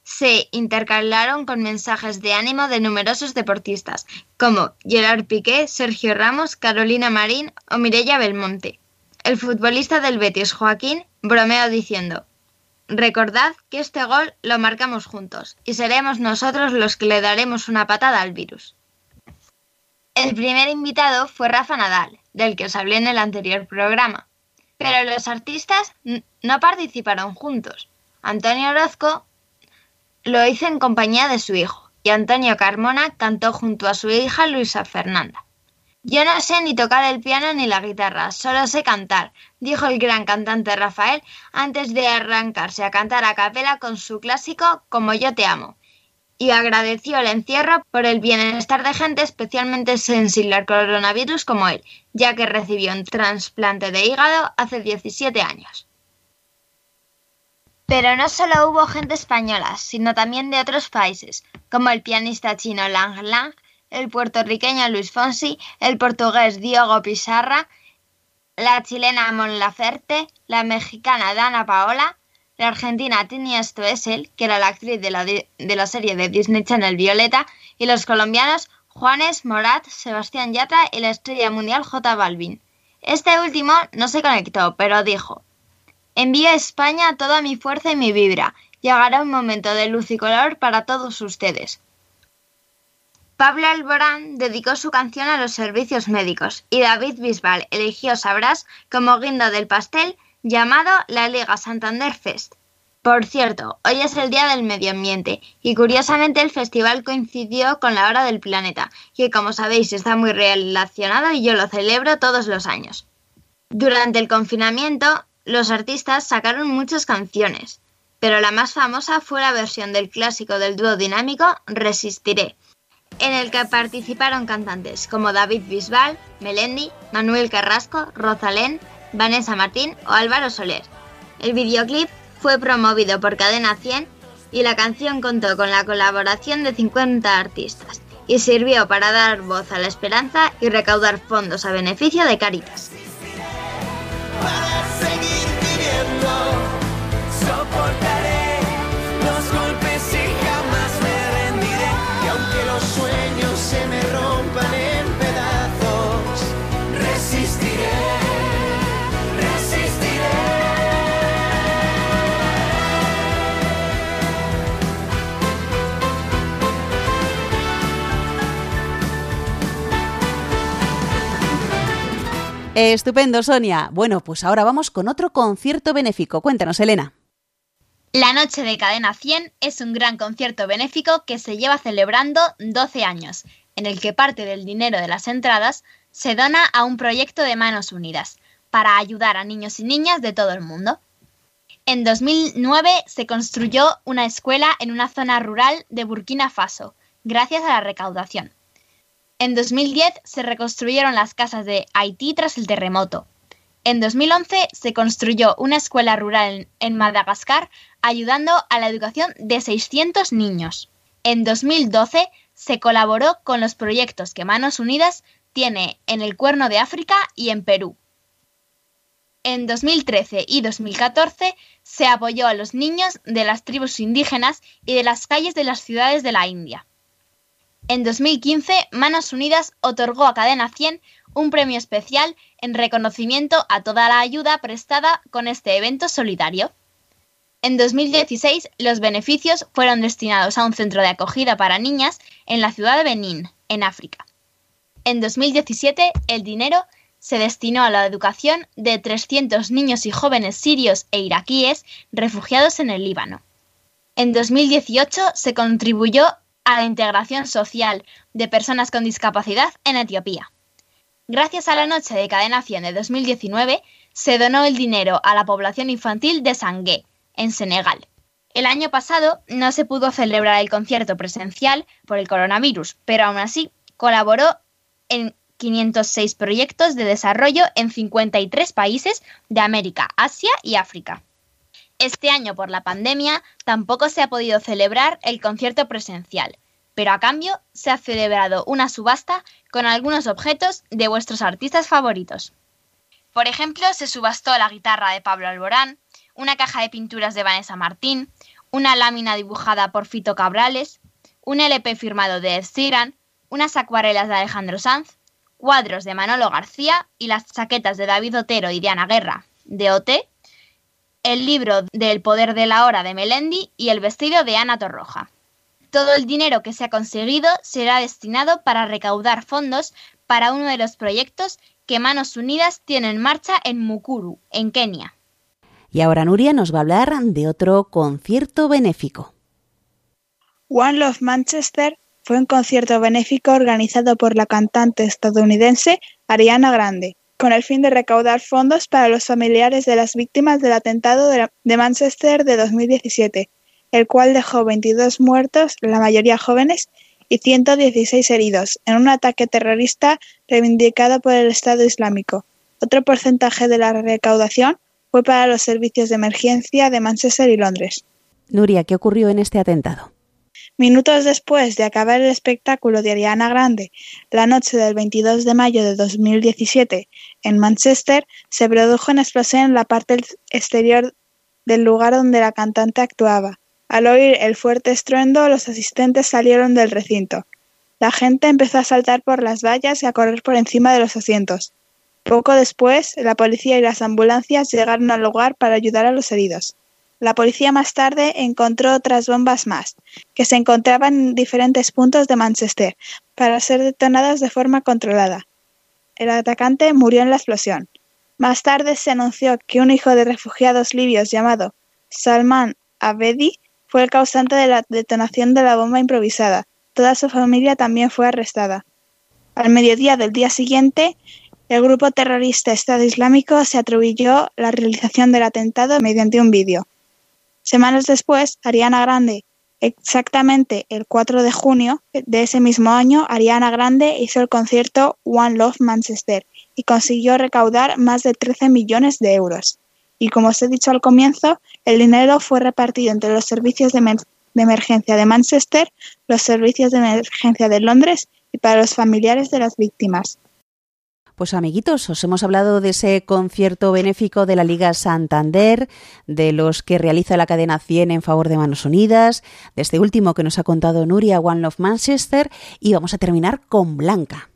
se 0.08 0.48
intercalaron 0.52 1.44
con 1.44 1.62
mensajes 1.62 2.22
de 2.22 2.32
ánimo 2.32 2.66
de 2.68 2.80
numerosos 2.80 3.34
deportistas, 3.34 4.06
como 4.38 4.72
Gerard 4.80 5.26
Piqué, 5.26 5.68
Sergio 5.68 6.14
Ramos, 6.14 6.56
Carolina 6.56 7.10
Marín 7.10 7.52
o 7.70 7.76
Mireia 7.76 8.16
Belmonte. 8.16 8.80
El 9.22 9.36
futbolista 9.36 10.00
del 10.00 10.16
Betis, 10.16 10.54
Joaquín, 10.54 11.04
bromeó 11.20 11.68
diciendo 11.68 12.24
Recordad 12.88 13.54
que 13.68 13.80
este 13.80 14.02
gol 14.04 14.32
lo 14.40 14.58
marcamos 14.58 15.04
juntos 15.04 15.58
y 15.62 15.74
seremos 15.74 16.18
nosotros 16.18 16.72
los 16.72 16.96
que 16.96 17.04
le 17.04 17.20
daremos 17.20 17.68
una 17.68 17.86
patada 17.86 18.22
al 18.22 18.32
virus. 18.32 18.76
El 20.14 20.34
primer 20.34 20.70
invitado 20.70 21.28
fue 21.28 21.48
Rafa 21.48 21.76
Nadal, 21.76 22.18
del 22.32 22.56
que 22.56 22.64
os 22.64 22.76
hablé 22.76 22.96
en 22.96 23.08
el 23.08 23.18
anterior 23.18 23.66
programa. 23.66 24.26
Pero 24.78 25.10
los 25.10 25.28
artistas 25.28 25.92
no 26.02 26.60
participaron 26.60 27.34
juntos. 27.34 27.90
Antonio 28.22 28.70
Orozco 28.70 29.26
lo 30.24 30.46
hizo 30.46 30.66
en 30.66 30.78
compañía 30.78 31.28
de 31.28 31.38
su 31.38 31.54
hijo 31.54 31.90
y 32.02 32.10
Antonio 32.10 32.56
Carmona 32.56 33.10
cantó 33.16 33.52
junto 33.52 33.88
a 33.88 33.94
su 33.94 34.10
hija 34.10 34.46
Luisa 34.46 34.84
Fernanda. 34.84 35.44
Yo 36.02 36.24
no 36.24 36.40
sé 36.40 36.62
ni 36.62 36.74
tocar 36.74 37.12
el 37.12 37.20
piano 37.20 37.52
ni 37.54 37.66
la 37.66 37.80
guitarra, 37.80 38.30
solo 38.30 38.66
sé 38.66 38.82
cantar, 38.82 39.32
dijo 39.60 39.86
el 39.86 39.98
gran 39.98 40.24
cantante 40.24 40.74
Rafael 40.76 41.22
antes 41.52 41.92
de 41.92 42.06
arrancarse 42.06 42.84
a 42.84 42.90
cantar 42.90 43.24
a 43.24 43.34
capela 43.34 43.78
con 43.78 43.96
su 43.96 44.20
clásico 44.20 44.84
Como 44.88 45.12
yo 45.12 45.34
te 45.34 45.44
amo 45.44 45.76
y 46.38 46.50
agradeció 46.50 47.18
el 47.18 47.26
encierro 47.26 47.82
por 47.90 48.06
el 48.06 48.20
bienestar 48.20 48.84
de 48.84 48.94
gente 48.94 49.22
especialmente 49.22 49.98
sensible 49.98 50.54
al 50.54 50.66
coronavirus 50.66 51.44
como 51.44 51.68
él, 51.68 51.82
ya 52.12 52.36
que 52.36 52.46
recibió 52.46 52.92
un 52.92 53.04
trasplante 53.04 53.90
de 53.90 54.06
hígado 54.06 54.52
hace 54.56 54.80
17 54.80 55.42
años. 55.42 55.87
Pero 57.88 58.16
no 58.16 58.28
solo 58.28 58.68
hubo 58.68 58.86
gente 58.86 59.14
española, 59.14 59.78
sino 59.78 60.12
también 60.14 60.50
de 60.50 60.60
otros 60.60 60.90
países, 60.90 61.42
como 61.70 61.88
el 61.88 62.02
pianista 62.02 62.54
chino 62.54 62.86
Lang 62.86 63.22
Lang, 63.22 63.54
el 63.88 64.10
puertorriqueño 64.10 64.90
Luis 64.90 65.10
Fonsi, 65.10 65.58
el 65.80 65.96
portugués 65.96 66.60
Diogo 66.60 67.00
Pizarra, 67.00 67.66
la 68.56 68.82
chilena 68.82 69.32
Mon 69.32 69.58
Laferte, 69.58 70.28
la 70.46 70.64
mexicana 70.64 71.32
Dana 71.32 71.64
Paola, 71.64 72.18
la 72.58 72.68
argentina 72.68 73.26
Tini 73.26 73.56
Stoessel, 73.64 74.30
que 74.36 74.44
era 74.44 74.58
la 74.58 74.66
actriz 74.66 75.00
de 75.00 75.10
la, 75.10 75.24
de 75.24 75.48
la 75.58 75.86
serie 75.86 76.14
de 76.14 76.28
Disney 76.28 76.64
Channel 76.64 76.94
Violeta, 76.94 77.46
y 77.78 77.86
los 77.86 78.04
colombianos 78.04 78.68
Juanes, 78.88 79.46
Morat, 79.46 79.86
Sebastián 79.86 80.52
Yatra 80.52 80.90
y 80.92 81.00
la 81.00 81.08
estrella 81.08 81.50
mundial 81.50 81.84
J 81.84 82.14
Balvin. 82.16 82.60
Este 83.00 83.40
último 83.40 83.72
no 83.92 84.08
se 84.08 84.20
conectó, 84.20 84.76
pero 84.76 85.04
dijo: 85.04 85.42
Envío 86.20 86.48
a 86.48 86.54
España 86.54 87.16
toda 87.16 87.42
mi 87.42 87.54
fuerza 87.54 87.92
y 87.92 87.96
mi 87.96 88.10
vibra. 88.10 88.56
Llegará 88.80 89.22
un 89.22 89.30
momento 89.30 89.72
de 89.72 89.86
luz 89.86 90.10
y 90.10 90.16
color 90.16 90.58
para 90.58 90.84
todos 90.84 91.20
ustedes. 91.20 91.80
Pablo 93.36 93.68
Alborán 93.68 94.36
dedicó 94.36 94.74
su 94.74 94.90
canción 94.90 95.28
a 95.28 95.36
los 95.36 95.52
servicios 95.52 96.08
médicos 96.08 96.64
y 96.70 96.80
David 96.80 97.20
Bisbal 97.20 97.68
eligió 97.70 98.16
Sabrás 98.16 98.66
como 98.90 99.20
guinda 99.20 99.52
del 99.52 99.68
pastel 99.68 100.16
llamado 100.42 100.90
la 101.06 101.28
Liga 101.28 101.56
Santander 101.56 102.12
Fest. 102.12 102.56
Por 103.02 103.24
cierto, 103.24 103.78
hoy 103.84 104.00
es 104.00 104.16
el 104.16 104.30
Día 104.30 104.48
del 104.48 104.64
Medio 104.64 104.90
Ambiente 104.90 105.40
y 105.62 105.76
curiosamente 105.76 106.40
el 106.40 106.50
festival 106.50 107.04
coincidió 107.04 107.78
con 107.78 107.94
la 107.94 108.08
hora 108.08 108.24
del 108.24 108.40
planeta, 108.40 108.90
que 109.14 109.30
como 109.30 109.52
sabéis 109.52 109.92
está 109.92 110.16
muy 110.16 110.32
relacionado 110.32 111.30
y 111.30 111.44
yo 111.44 111.54
lo 111.54 111.68
celebro 111.68 112.18
todos 112.18 112.48
los 112.48 112.66
años. 112.66 113.06
Durante 113.70 114.18
el 114.18 114.26
confinamiento, 114.26 115.27
los 115.48 115.70
artistas 115.70 116.26
sacaron 116.26 116.68
muchas 116.68 117.06
canciones, 117.06 117.80
pero 118.20 118.38
la 118.40 118.50
más 118.50 118.74
famosa 118.74 119.22
fue 119.22 119.40
la 119.40 119.52
versión 119.52 119.94
del 119.94 120.10
clásico 120.10 120.58
del 120.58 120.76
dúo 120.76 120.98
dinámico 120.98 121.46
Resistiré, 121.66 122.54
en 123.18 123.32
el 123.32 123.50
que 123.50 123.64
participaron 123.64 124.44
cantantes 124.44 125.08
como 125.08 125.32
David 125.32 125.62
Bisbal, 125.66 126.18
Melendi, 126.40 126.90
Manuel 127.12 127.48
Carrasco, 127.48 128.12
Rosalén, 128.14 128.78
Vanessa 129.14 129.56
Martín 129.56 129.96
o 130.06 130.10
Álvaro 130.10 130.50
Soler. 130.50 130.82
El 131.38 131.54
videoclip 131.54 132.10
fue 132.42 132.58
promovido 132.58 133.18
por 133.18 133.38
Cadena 133.38 133.74
100 133.74 134.06
y 134.52 134.62
la 134.62 134.76
canción 134.76 135.22
contó 135.22 135.56
con 135.56 135.70
la 135.70 135.84
colaboración 135.84 136.62
de 136.62 136.74
50 136.74 137.38
artistas 137.38 138.02
y 138.26 138.38
sirvió 138.40 138.86
para 138.86 139.12
dar 139.12 139.40
voz 139.40 139.72
a 139.72 139.78
la 139.78 139.88
esperanza 139.88 140.52
y 140.60 140.68
recaudar 140.68 141.18
fondos 141.18 141.64
a 141.64 141.72
beneficio 141.72 142.26
de 142.26 142.36
Caritas. 142.36 142.90
Sueños 153.08 153.58
se 153.58 153.86
me 153.86 154.00
rompan 154.02 154.74
en 154.74 155.06
pedazos, 155.18 156.40
resistiré, 156.98 158.00
resistiré. 159.40 160.34
Estupendo, 172.74 173.42
Sonia. 173.42 173.90
Bueno, 173.92 174.20
pues 174.20 174.44
ahora 174.44 174.64
vamos 174.64 174.90
con 174.90 175.08
otro 175.08 175.30
concierto 175.30 175.94
benéfico. 175.94 176.40
Cuéntanos, 176.42 176.78
Elena. 176.80 177.17
La 178.14 178.32
Noche 178.32 178.62
de 178.62 178.78
Cadena 178.78 179.12
100 179.12 179.52
es 179.60 179.82
un 179.82 179.92
gran 179.92 180.16
concierto 180.16 180.66
benéfico 180.66 181.24
que 181.26 181.38
se 181.38 181.58
lleva 181.58 181.76
celebrando 181.76 182.40
12 182.58 183.04
años, 183.04 183.44
en 183.76 183.84
el 183.84 184.00
que 184.00 184.14
parte 184.14 184.46
del 184.46 184.64
dinero 184.64 184.98
de 184.98 185.08
las 185.08 185.28
entradas 185.28 185.84
se 186.10 186.34
dona 186.34 186.64
a 186.64 186.84
un 186.84 186.96
proyecto 186.96 187.42
de 187.42 187.54
Manos 187.54 187.92
Unidas, 187.92 188.38
para 188.70 188.96
ayudar 188.96 189.36
a 189.36 189.44
niños 189.44 189.78
y 189.78 189.84
niñas 189.84 190.22
de 190.22 190.32
todo 190.32 190.52
el 190.52 190.62
mundo. 190.62 191.00
En 191.84 192.02
2009 192.02 192.88
se 193.06 193.26
construyó 193.26 193.98
una 194.04 194.24
escuela 194.24 194.74
en 194.78 194.90
una 194.90 195.10
zona 195.10 195.38
rural 195.40 195.84
de 195.90 196.04
Burkina 196.04 196.48
Faso, 196.48 196.94
gracias 197.24 197.62
a 197.62 197.68
la 197.68 197.80
recaudación. 197.82 198.54
En 199.38 199.54
2010 199.54 200.14
se 200.24 200.42
reconstruyeron 200.42 201.14
las 201.14 201.34
casas 201.34 201.66
de 201.66 201.84
Haití 201.92 202.32
tras 202.32 202.56
el 202.56 202.66
terremoto. 202.66 203.26
En 203.84 204.00
2011 204.00 204.68
se 204.72 204.92
construyó 204.92 205.54
una 205.56 205.76
escuela 205.76 206.16
rural 206.16 206.68
en 206.80 206.96
Madagascar 206.96 207.70
ayudando 208.02 208.52
a 208.70 208.78
la 208.78 208.88
educación 208.88 209.34
de 209.38 209.60
600 209.60 210.32
niños. 210.32 210.90
En 211.22 211.44
2012 211.44 212.28
se 212.54 212.80
colaboró 212.80 213.38
con 213.44 213.60
los 213.60 213.74
proyectos 213.74 214.34
que 214.34 214.44
Manos 214.44 214.80
Unidas 214.80 215.24
tiene 215.52 216.00
en 216.06 216.22
el 216.22 216.36
Cuerno 216.36 216.68
de 216.68 216.78
África 216.78 217.16
y 217.34 217.50
en 217.50 217.64
Perú. 217.64 217.96
En 219.42 219.66
2013 219.66 220.44
y 220.46 220.60
2014 220.60 221.54
se 221.82 222.06
apoyó 222.06 222.46
a 222.46 222.54
los 222.54 222.74
niños 222.74 223.20
de 223.24 223.44
las 223.44 223.64
tribus 223.64 224.00
indígenas 224.00 224.62
y 224.84 224.94
de 224.94 225.04
las 225.04 225.26
calles 225.26 225.54
de 225.54 225.64
las 225.64 225.80
ciudades 225.80 226.22
de 226.22 226.32
la 226.32 226.46
India. 226.46 226.86
En 227.88 228.04
2015, 228.04 228.88
Manos 228.92 229.32
Unidas 229.32 229.72
otorgó 229.80 230.26
a 230.26 230.34
Cadena 230.34 230.68
100 230.68 231.00
un 231.32 231.50
premio 231.50 231.78
especial 231.78 232.36
en 232.60 232.74
reconocimiento 232.74 233.64
a 233.68 233.82
toda 233.82 234.08
la 234.08 234.20
ayuda 234.20 234.58
prestada 234.58 235.22
con 235.30 235.48
este 235.48 235.76
evento 235.76 236.08
solidario. 236.08 236.72
En 237.60 237.76
2016, 237.76 238.70
los 238.78 239.00
beneficios 239.00 239.66
fueron 239.72 240.00
destinados 240.00 240.58
a 240.58 240.64
un 240.64 240.72
centro 240.72 241.02
de 241.02 241.08
acogida 241.08 241.56
para 241.56 241.80
niñas 241.80 242.20
en 242.46 242.60
la 242.60 242.70
ciudad 242.70 242.96
de 242.96 243.02
Benín, 243.02 243.50
en 243.68 243.82
África. 243.82 244.24
En 245.02 245.20
2017, 245.20 246.12
el 246.28 246.44
dinero 246.44 246.84
se 247.18 247.38
destinó 247.38 247.82
a 247.82 247.90
la 247.90 248.06
educación 248.06 248.68
de 248.76 248.98
300 248.98 249.72
niños 249.72 250.06
y 250.06 250.12
jóvenes 250.12 250.56
sirios 250.56 251.06
e 251.10 251.18
iraquíes 251.18 251.84
refugiados 252.12 252.78
en 252.78 252.90
el 252.90 253.02
Líbano. 253.02 253.42
En 254.14 254.32
2018 254.32 255.20
se 255.34 255.52
contribuyó 255.52 256.26
a 256.62 256.76
la 256.76 256.84
integración 256.84 257.46
social 257.48 258.04
de 258.34 258.46
personas 258.46 258.92
con 258.92 259.02
discapacidad 259.02 259.72
en 259.82 259.96
Etiopía. 259.96 260.52
Gracias 261.26 261.66
a 261.66 261.74
la 261.74 261.86
noche 261.86 262.14
de 262.14 262.28
Cadena 262.28 262.62
100 262.62 262.84
de 262.84 262.92
2019, 262.92 263.82
se 264.12 264.38
donó 264.38 264.64
el 264.64 264.76
dinero 264.76 265.20
a 265.24 265.34
la 265.34 265.44
población 265.44 265.90
infantil 265.90 266.42
de 266.42 266.54
Sangué, 266.54 267.04
en 267.38 267.52
Senegal. 267.52 268.06
El 268.52 268.66
año 268.66 268.90
pasado 268.90 269.42
no 269.46 269.72
se 269.72 269.86
pudo 269.86 270.10
celebrar 270.10 270.60
el 270.60 270.68
concierto 270.68 271.16
presencial 271.16 271.86
por 272.06 272.18
el 272.18 272.28
coronavirus, 272.28 272.96
pero 273.04 273.24
aún 273.24 273.38
así 273.38 273.70
colaboró 273.96 274.58
en 275.08 275.34
506 275.56 276.34
proyectos 276.34 276.94
de 276.94 277.04
desarrollo 277.04 277.64
en 277.74 277.90
53 277.90 278.72
países 278.72 279.22
de 279.48 279.60
América, 279.60 280.08
Asia 280.16 280.50
y 280.62 280.76
África. 280.76 281.22
Este 281.98 282.30
año, 282.30 282.54
por 282.54 282.70
la 282.70 282.82
pandemia, 282.84 283.42
tampoco 283.64 284.08
se 284.08 284.22
ha 284.22 284.28
podido 284.28 284.60
celebrar 284.60 285.18
el 285.22 285.40
concierto 285.40 285.88
presencial, 285.88 286.56
pero 286.94 287.10
a 287.10 287.18
cambio 287.18 287.60
se 287.72 287.90
ha 287.90 287.98
celebrado 287.98 288.64
una 288.66 288.88
subasta 288.88 289.44
con 289.70 289.84
algunos 289.84 290.26
objetos 290.26 290.84
de 290.90 291.08
vuestros 291.08 291.42
artistas 291.42 291.88
favoritos. 291.88 292.52
Por 293.32 293.46
ejemplo, 293.46 293.86
se 293.94 294.06
subastó 294.06 294.56
la 294.58 294.68
guitarra 294.68 295.12
de 295.12 295.20
Pablo 295.20 295.48
Alborán, 295.48 295.98
una 296.38 296.56
caja 296.56 296.82
de 296.82 296.88
pinturas 296.88 297.34
de 297.34 297.42
Vanessa 297.42 297.74
Martín, 297.74 298.30
una 298.70 298.94
lámina 298.94 299.34
dibujada 299.34 299.90
por 299.90 300.06
Fito 300.06 300.36
Cabrales, 300.36 301.00
un 301.44 301.60
LP 301.60 301.96
firmado 301.96 302.40
de 302.40 302.54
Ed 302.54 303.12
unas 303.48 303.76
acuarelas 303.76 304.28
de 304.28 304.36
Alejandro 304.36 304.78
Sanz, 304.78 305.18
cuadros 305.56 306.04
de 306.04 306.14
Manolo 306.14 306.48
García 306.48 307.08
y 307.18 307.26
las 307.26 307.46
chaquetas 307.46 307.96
de 307.96 308.06
David 308.06 308.38
Otero 308.38 308.70
y 308.70 308.78
Diana 308.78 309.06
Guerra, 309.06 309.46
de 309.64 309.90
OT, 309.90 310.10
el 311.24 311.44
libro 311.44 311.82
del 311.92 312.22
poder 312.22 312.54
de 312.54 312.66
la 312.66 312.86
hora 312.86 313.02
de 313.02 313.14
Melendi 313.14 313.72
y 313.76 313.88
el 313.88 313.98
vestido 313.98 314.44
de 314.44 314.56
Ana 314.56 314.78
Torroja. 314.78 315.30
Todo 315.90 316.14
el 316.14 316.26
dinero 316.26 316.62
que 316.62 316.72
se 316.72 316.84
ha 316.84 316.90
conseguido 316.90 317.48
será 317.62 317.98
destinado 317.98 318.62
para 318.62 318.86
recaudar 318.86 319.44
fondos 319.44 319.92
para 320.28 320.52
uno 320.52 320.66
de 320.66 320.78
los 320.78 320.96
proyectos 320.96 321.58
que 321.86 321.98
Manos 321.98 322.36
Unidas 322.36 322.80
tiene 322.84 323.10
en 323.10 323.18
marcha 323.18 323.54
en 323.64 323.80
Mukuru, 323.80 324.38
en 324.52 324.70
Kenia. 324.70 325.14
Y 325.90 326.00
ahora 326.02 326.24
Nuria 326.24 326.52
nos 326.52 326.72
va 326.72 326.78
a 326.78 326.80
hablar 326.82 327.12
de 327.22 327.48
otro 327.48 327.84
concierto 327.84 328.68
benéfico. 328.68 329.34
One 330.68 330.98
Love 330.98 331.22
Manchester 331.22 331.98
fue 332.24 332.36
un 332.36 332.46
concierto 332.46 333.00
benéfico 333.00 333.52
organizado 333.52 334.16
por 334.16 334.36
la 334.36 334.44
cantante 334.44 335.04
estadounidense 335.04 335.98
Ariana 336.26 336.70
Grande, 336.70 337.16
con 337.38 337.52
el 337.52 337.62
fin 337.62 337.80
de 337.80 337.88
recaudar 337.88 338.40
fondos 338.40 338.86
para 338.86 339.08
los 339.08 339.24
familiares 339.24 339.86
de 339.86 339.96
las 339.96 340.14
víctimas 340.14 340.60
del 340.60 340.72
atentado 340.72 341.30
de 341.30 341.76
Manchester 341.76 342.44
de 342.44 342.56
2017, 342.58 343.48
el 343.92 344.06
cual 344.06 344.34
dejó 344.34 344.64
22 344.64 345.20
muertos, 345.20 345.76
la 345.80 346.00
mayoría 346.00 346.36
jóvenes, 346.36 346.88
y 347.30 347.38
116 347.38 348.30
heridos, 348.30 348.78
en 348.84 348.96
un 348.96 349.08
ataque 349.08 349.46
terrorista 349.46 350.18
reivindicado 350.48 351.20
por 351.20 351.32
el 351.32 351.48
Estado 351.48 351.84
Islámico. 351.84 352.44
Otro 352.80 353.02
porcentaje 353.02 353.68
de 353.68 353.78
la 353.78 353.92
recaudación 353.92 354.78
fue 355.10 355.22
para 355.22 355.46
los 355.46 355.62
servicios 355.62 356.08
de 356.08 356.16
emergencia 356.16 356.90
de 356.90 357.00
Manchester 357.00 357.48
y 357.48 357.56
Londres. 357.56 358.04
Nuria, 358.48 358.84
¿qué 358.84 358.94
ocurrió 358.94 359.28
en 359.28 359.38
este 359.38 359.58
atentado? 359.58 360.12
Minutos 360.76 361.24
después 361.24 361.76
de 361.76 361.84
acabar 361.84 362.20
el 362.20 362.28
espectáculo 362.28 363.02
de 363.02 363.10
Ariana 363.10 363.48
Grande, 363.48 363.90
la 364.30 364.46
noche 364.46 364.76
del 364.76 364.94
22 364.94 365.44
de 365.44 365.54
mayo 365.54 365.82
de 365.82 365.96
2017, 365.96 367.08
en 367.42 367.58
Manchester, 367.58 368.26
se 368.48 368.68
produjo 368.68 369.10
una 369.10 369.22
explosión 369.22 369.62
en 369.62 369.74
la 369.74 369.84
parte 369.84 370.18
exterior 370.50 371.14
del 371.66 371.82
lugar 371.82 372.14
donde 372.14 372.40
la 372.40 372.52
cantante 372.52 373.00
actuaba. 373.00 373.58
Al 373.88 374.06
oír 374.06 374.36
el 374.40 374.54
fuerte 374.54 374.90
estruendo, 374.90 375.48
los 375.48 375.68
asistentes 375.68 376.26
salieron 376.26 376.74
del 376.74 376.90
recinto. 376.90 377.46
La 377.98 378.12
gente 378.12 378.46
empezó 378.46 378.78
a 378.78 378.84
saltar 378.84 379.22
por 379.22 379.42
las 379.42 379.62
vallas 379.62 380.02
y 380.02 380.06
a 380.06 380.12
correr 380.12 380.42
por 380.42 380.54
encima 380.54 380.92
de 380.92 381.00
los 381.00 381.16
asientos. 381.16 381.72
Poco 382.22 382.52
después, 382.52 383.14
la 383.16 383.34
policía 383.34 383.78
y 383.78 383.82
las 383.82 384.02
ambulancias 384.02 384.70
llegaron 384.70 385.10
al 385.10 385.22
lugar 385.22 385.54
para 385.54 385.74
ayudar 385.74 386.06
a 386.06 386.12
los 386.12 386.30
heridos. 386.30 386.76
La 387.20 387.34
policía 387.34 387.72
más 387.72 387.94
tarde 387.94 388.32
encontró 388.42 388.94
otras 388.94 389.26
bombas 389.26 389.66
más, 389.66 389.96
que 390.34 390.44
se 390.44 390.56
encontraban 390.56 391.14
en 391.14 391.34
diferentes 391.34 391.90
puntos 391.90 392.28
de 392.28 392.36
Manchester, 392.36 392.96
para 393.34 393.58
ser 393.60 393.82
detonadas 393.82 394.40
de 394.40 394.50
forma 394.50 394.82
controlada. 394.82 395.46
El 396.14 396.30
atacante 396.30 396.92
murió 396.92 397.22
en 397.22 397.30
la 397.30 397.36
explosión. 397.36 397.88
Más 398.36 398.62
tarde 398.62 398.94
se 398.94 399.10
anunció 399.10 399.58
que 399.66 399.80
un 399.80 399.90
hijo 399.90 400.14
de 400.14 400.24
refugiados 400.24 400.94
libios 400.94 401.30
llamado 401.30 401.74
Salman 402.08 402.76
Abedi 403.00 403.58
fue 403.88 404.02
el 404.04 404.10
causante 404.10 404.54
de 404.54 404.68
la 404.68 404.84
detonación 404.88 405.54
de 405.54 405.62
la 405.62 405.76
bomba 405.76 405.98
improvisada. 405.98 406.64
Toda 406.92 407.14
su 407.14 407.28
familia 407.28 407.74
también 407.74 408.10
fue 408.10 408.28
arrestada. 408.28 408.84
Al 409.54 409.70
mediodía 409.70 410.16
del 410.16 410.32
día 410.32 410.50
siguiente, 410.50 411.16
el 411.68 411.82
grupo 411.82 412.10
terrorista 412.10 412.72
Estado 412.72 413.04
Islámico 413.04 413.64
se 413.64 413.78
atribuyó 413.78 414.48
la 414.56 414.70
realización 414.70 415.32
del 415.32 415.42
atentado 415.42 416.00
mediante 416.00 416.40
un 416.40 416.50
vídeo. 416.50 416.86
Semanas 417.62 418.06
después, 418.06 418.58
Ariana 418.64 419.02
Grande, 419.02 419.44
exactamente 419.80 420.86
el 420.88 421.06
4 421.06 421.42
de 421.42 421.52
junio 421.52 422.02
de 422.14 422.42
ese 422.42 422.60
mismo 422.60 422.90
año, 422.90 423.26
Ariana 423.28 423.70
Grande 423.70 424.16
hizo 424.18 424.40
el 424.40 424.48
concierto 424.48 425.18
One 425.24 425.56
Love 425.56 425.76
Manchester 425.80 426.46
y 426.74 426.84
consiguió 426.84 427.36
recaudar 427.36 427.98
más 427.98 428.22
de 428.22 428.32
13 428.32 428.70
millones 428.70 429.18
de 429.18 429.34
euros. 429.34 429.78
Y 430.18 430.30
como 430.30 430.48
os 430.48 430.62
he 430.62 430.68
dicho 430.68 430.90
al 430.90 431.02
comienzo, 431.02 431.60
el 431.84 431.98
dinero 431.98 432.40
fue 432.40 432.60
repartido 432.60 433.12
entre 433.12 433.32
los 433.32 433.44
servicios 433.44 433.92
de, 433.92 434.00
de 434.54 434.62
emergencia 434.62 435.16
de 435.16 435.26
Manchester, 435.26 435.92
los 436.26 436.40
servicios 436.40 436.92
de 436.92 436.98
emergencia 436.98 437.68
de 437.68 437.80
Londres 437.80 438.28
y 438.52 438.58
para 438.58 438.80
los 438.80 438.94
familiares 438.94 439.50
de 439.50 439.58
las 439.58 439.76
víctimas. 439.76 440.38
Pues 441.38 441.54
amiguitos, 441.54 442.10
os 442.10 442.24
hemos 442.24 442.42
hablado 442.42 442.80
de 442.80 442.88
ese 442.88 443.24
concierto 443.24 443.92
benéfico 443.92 444.44
de 444.44 444.56
la 444.56 444.64
Liga 444.64 444.92
Santander, 444.92 445.88
de 446.26 446.50
los 446.50 446.82
que 446.82 446.98
realiza 446.98 447.36
la 447.36 447.46
cadena 447.46 447.78
100 447.78 448.10
en 448.10 448.22
favor 448.22 448.48
de 448.48 448.56
Manos 448.56 448.84
Unidas, 448.84 449.44
de 449.76 449.82
este 449.82 450.00
último 450.00 450.34
que 450.34 450.42
nos 450.42 450.58
ha 450.58 450.64
contado 450.64 451.06
Nuria 451.06 451.38
One 451.38 451.60
Love 451.60 451.78
Manchester 451.78 452.50
y 452.80 452.92
vamos 452.92 453.14
a 453.14 453.18
terminar 453.18 453.60
con 453.68 453.96
Blanca. 453.96 454.50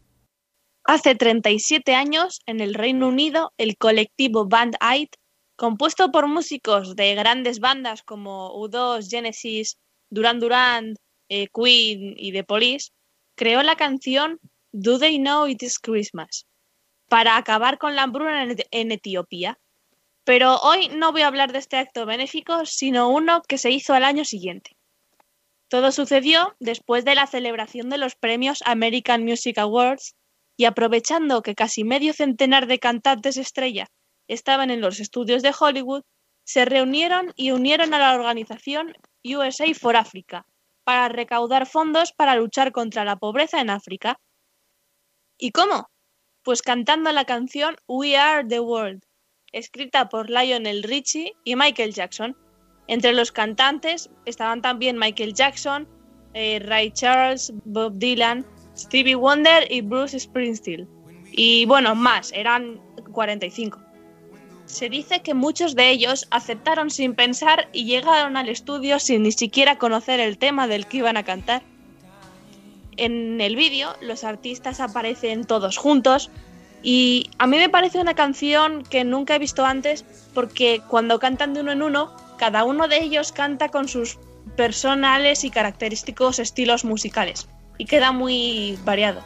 Hace 0.83 1.14
37 1.14 1.95
años, 1.95 2.40
en 2.47 2.61
el 2.61 2.75
Reino 2.75 3.07
Unido, 3.07 3.53
el 3.59 3.77
colectivo 3.77 4.47
Band 4.47 4.75
Aid, 4.81 5.11
compuesto 5.55 6.11
por 6.11 6.27
músicos 6.27 6.97
de 6.97 7.14
grandes 7.14 7.61
bandas 7.61 8.03
como 8.03 8.53
U2, 8.57 9.09
Genesis, 9.09 9.79
Duran 10.11 10.40
Duran, 10.40 10.97
eh, 11.29 11.47
Queen 11.55 12.14
y 12.16 12.33
The 12.33 12.42
Police, 12.42 12.90
creó 13.37 13.62
la 13.62 13.77
canción 13.77 14.40
Do 14.73 14.99
They 14.99 15.18
Know 15.18 15.47
It 15.47 15.62
Is 15.62 15.79
Christmas 15.79 16.45
para 17.12 17.37
acabar 17.37 17.77
con 17.77 17.94
la 17.94 18.05
hambruna 18.05 18.57
en 18.70 18.90
Etiopía. 18.90 19.59
Pero 20.25 20.57
hoy 20.61 20.88
no 20.88 21.12
voy 21.12 21.20
a 21.20 21.27
hablar 21.27 21.53
de 21.53 21.59
este 21.59 21.77
acto 21.77 22.07
benéfico, 22.07 22.64
sino 22.64 23.11
uno 23.11 23.42
que 23.46 23.59
se 23.59 23.70
hizo 23.70 23.92
al 23.92 24.05
año 24.05 24.25
siguiente. 24.25 24.79
Todo 25.68 25.92
sucedió 25.92 26.57
después 26.59 27.05
de 27.05 27.14
la 27.14 27.27
celebración 27.27 27.90
de 27.90 27.98
los 27.98 28.16
premios 28.16 28.62
American 28.64 29.25
Music 29.25 29.59
Awards 29.59 30.14
y 30.57 30.64
aprovechando 30.64 31.42
que 31.42 31.55
casi 31.55 31.85
medio 31.85 32.14
centenar 32.14 32.66
de 32.66 32.79
cantantes 32.79 33.37
estrella 33.37 33.88
estaban 34.27 34.70
en 34.70 34.81
los 34.81 34.98
estudios 34.98 35.42
de 35.42 35.53
Hollywood, 35.61 36.05
se 36.44 36.64
reunieron 36.64 37.35
y 37.37 37.51
unieron 37.51 37.92
a 37.92 37.98
la 37.98 38.14
organización 38.14 38.94
USA 39.22 39.66
for 39.75 39.96
Africa 39.96 40.46
para 40.83 41.11
recaudar 41.11 41.66
fondos 41.66 42.14
para 42.14 42.37
luchar 42.37 42.72
contra 42.72 43.05
la 43.05 43.16
pobreza 43.16 43.61
en 43.61 43.68
África. 43.68 44.18
¿Y 45.37 45.51
cómo? 45.51 45.91
Pues 46.44 46.61
cantando 46.61 47.12
la 47.12 47.24
canción 47.24 47.76
We 47.87 48.16
Are 48.16 48.46
the 48.46 48.59
World, 48.59 49.05
escrita 49.52 50.09
por 50.09 50.28
Lionel 50.28 50.83
Richie 50.83 51.35
y 51.44 51.55
Michael 51.55 51.94
Jackson. 51.94 52.37
Entre 52.88 53.12
los 53.12 53.31
cantantes 53.31 54.11
estaban 54.26 54.61
también 54.61 54.98
Michael 54.98 55.35
Jackson, 55.35 55.87
eh, 56.35 56.59
Ray 56.59 56.90
Charles, 56.90 57.52
Bob 57.64 57.92
Dylan, 57.94 58.44
Stevie 58.76 59.14
Wonder 59.14 59.70
y 59.70 59.83
Bruce 59.83 60.18
Springsteen. 60.18 60.88
Y 61.31 61.64
bueno, 61.66 61.94
más, 61.94 62.33
eran 62.33 62.81
45. 63.12 63.78
Se 64.66 64.88
dice 64.88 65.22
que 65.22 65.35
muchos 65.35 65.76
de 65.76 65.90
ellos 65.90 66.26
aceptaron 66.31 66.90
sin 66.90 67.14
pensar 67.14 67.68
y 67.72 67.85
llegaron 67.85 68.37
al 68.37 68.48
estudio 68.48 68.98
sin 68.98 69.22
ni 69.22 69.33
siquiera 69.33 69.78
conocer 69.78 70.18
el 70.18 70.38
tema 70.38 70.66
del 70.66 70.87
que 70.87 70.98
iban 70.98 71.16
a 71.16 71.24
cantar. 71.24 71.62
En 72.96 73.40
el 73.40 73.57
vídeo 73.57 73.94
los 74.00 74.24
artistas 74.24 74.81
aparecen 74.81 75.44
todos 75.44 75.76
juntos 75.76 76.31
y 76.83 77.31
a 77.38 77.46
mí 77.46 77.57
me 77.57 77.68
parece 77.68 78.00
una 78.00 78.14
canción 78.14 78.83
que 78.83 79.05
nunca 79.05 79.37
he 79.37 79.38
visto 79.38 79.64
antes 79.64 80.05
porque 80.35 80.83
cuando 80.88 81.18
cantan 81.18 81.55
de 81.55 81.61
uno 81.61 81.72
en 81.72 81.83
uno, 81.83 82.14
cada 82.38 82.64
uno 82.64 82.88
de 82.88 83.02
ellos 83.02 83.33
canta 83.33 83.68
con 83.68 83.88
sus 83.88 84.18
personales 84.57 85.44
y 85.44 85.50
característicos 85.50 86.38
estilos 86.38 86.85
musicales 86.85 87.48
y 87.78 87.87
queda 87.87 88.12
muy 88.12 88.78
variado. 88.85 89.22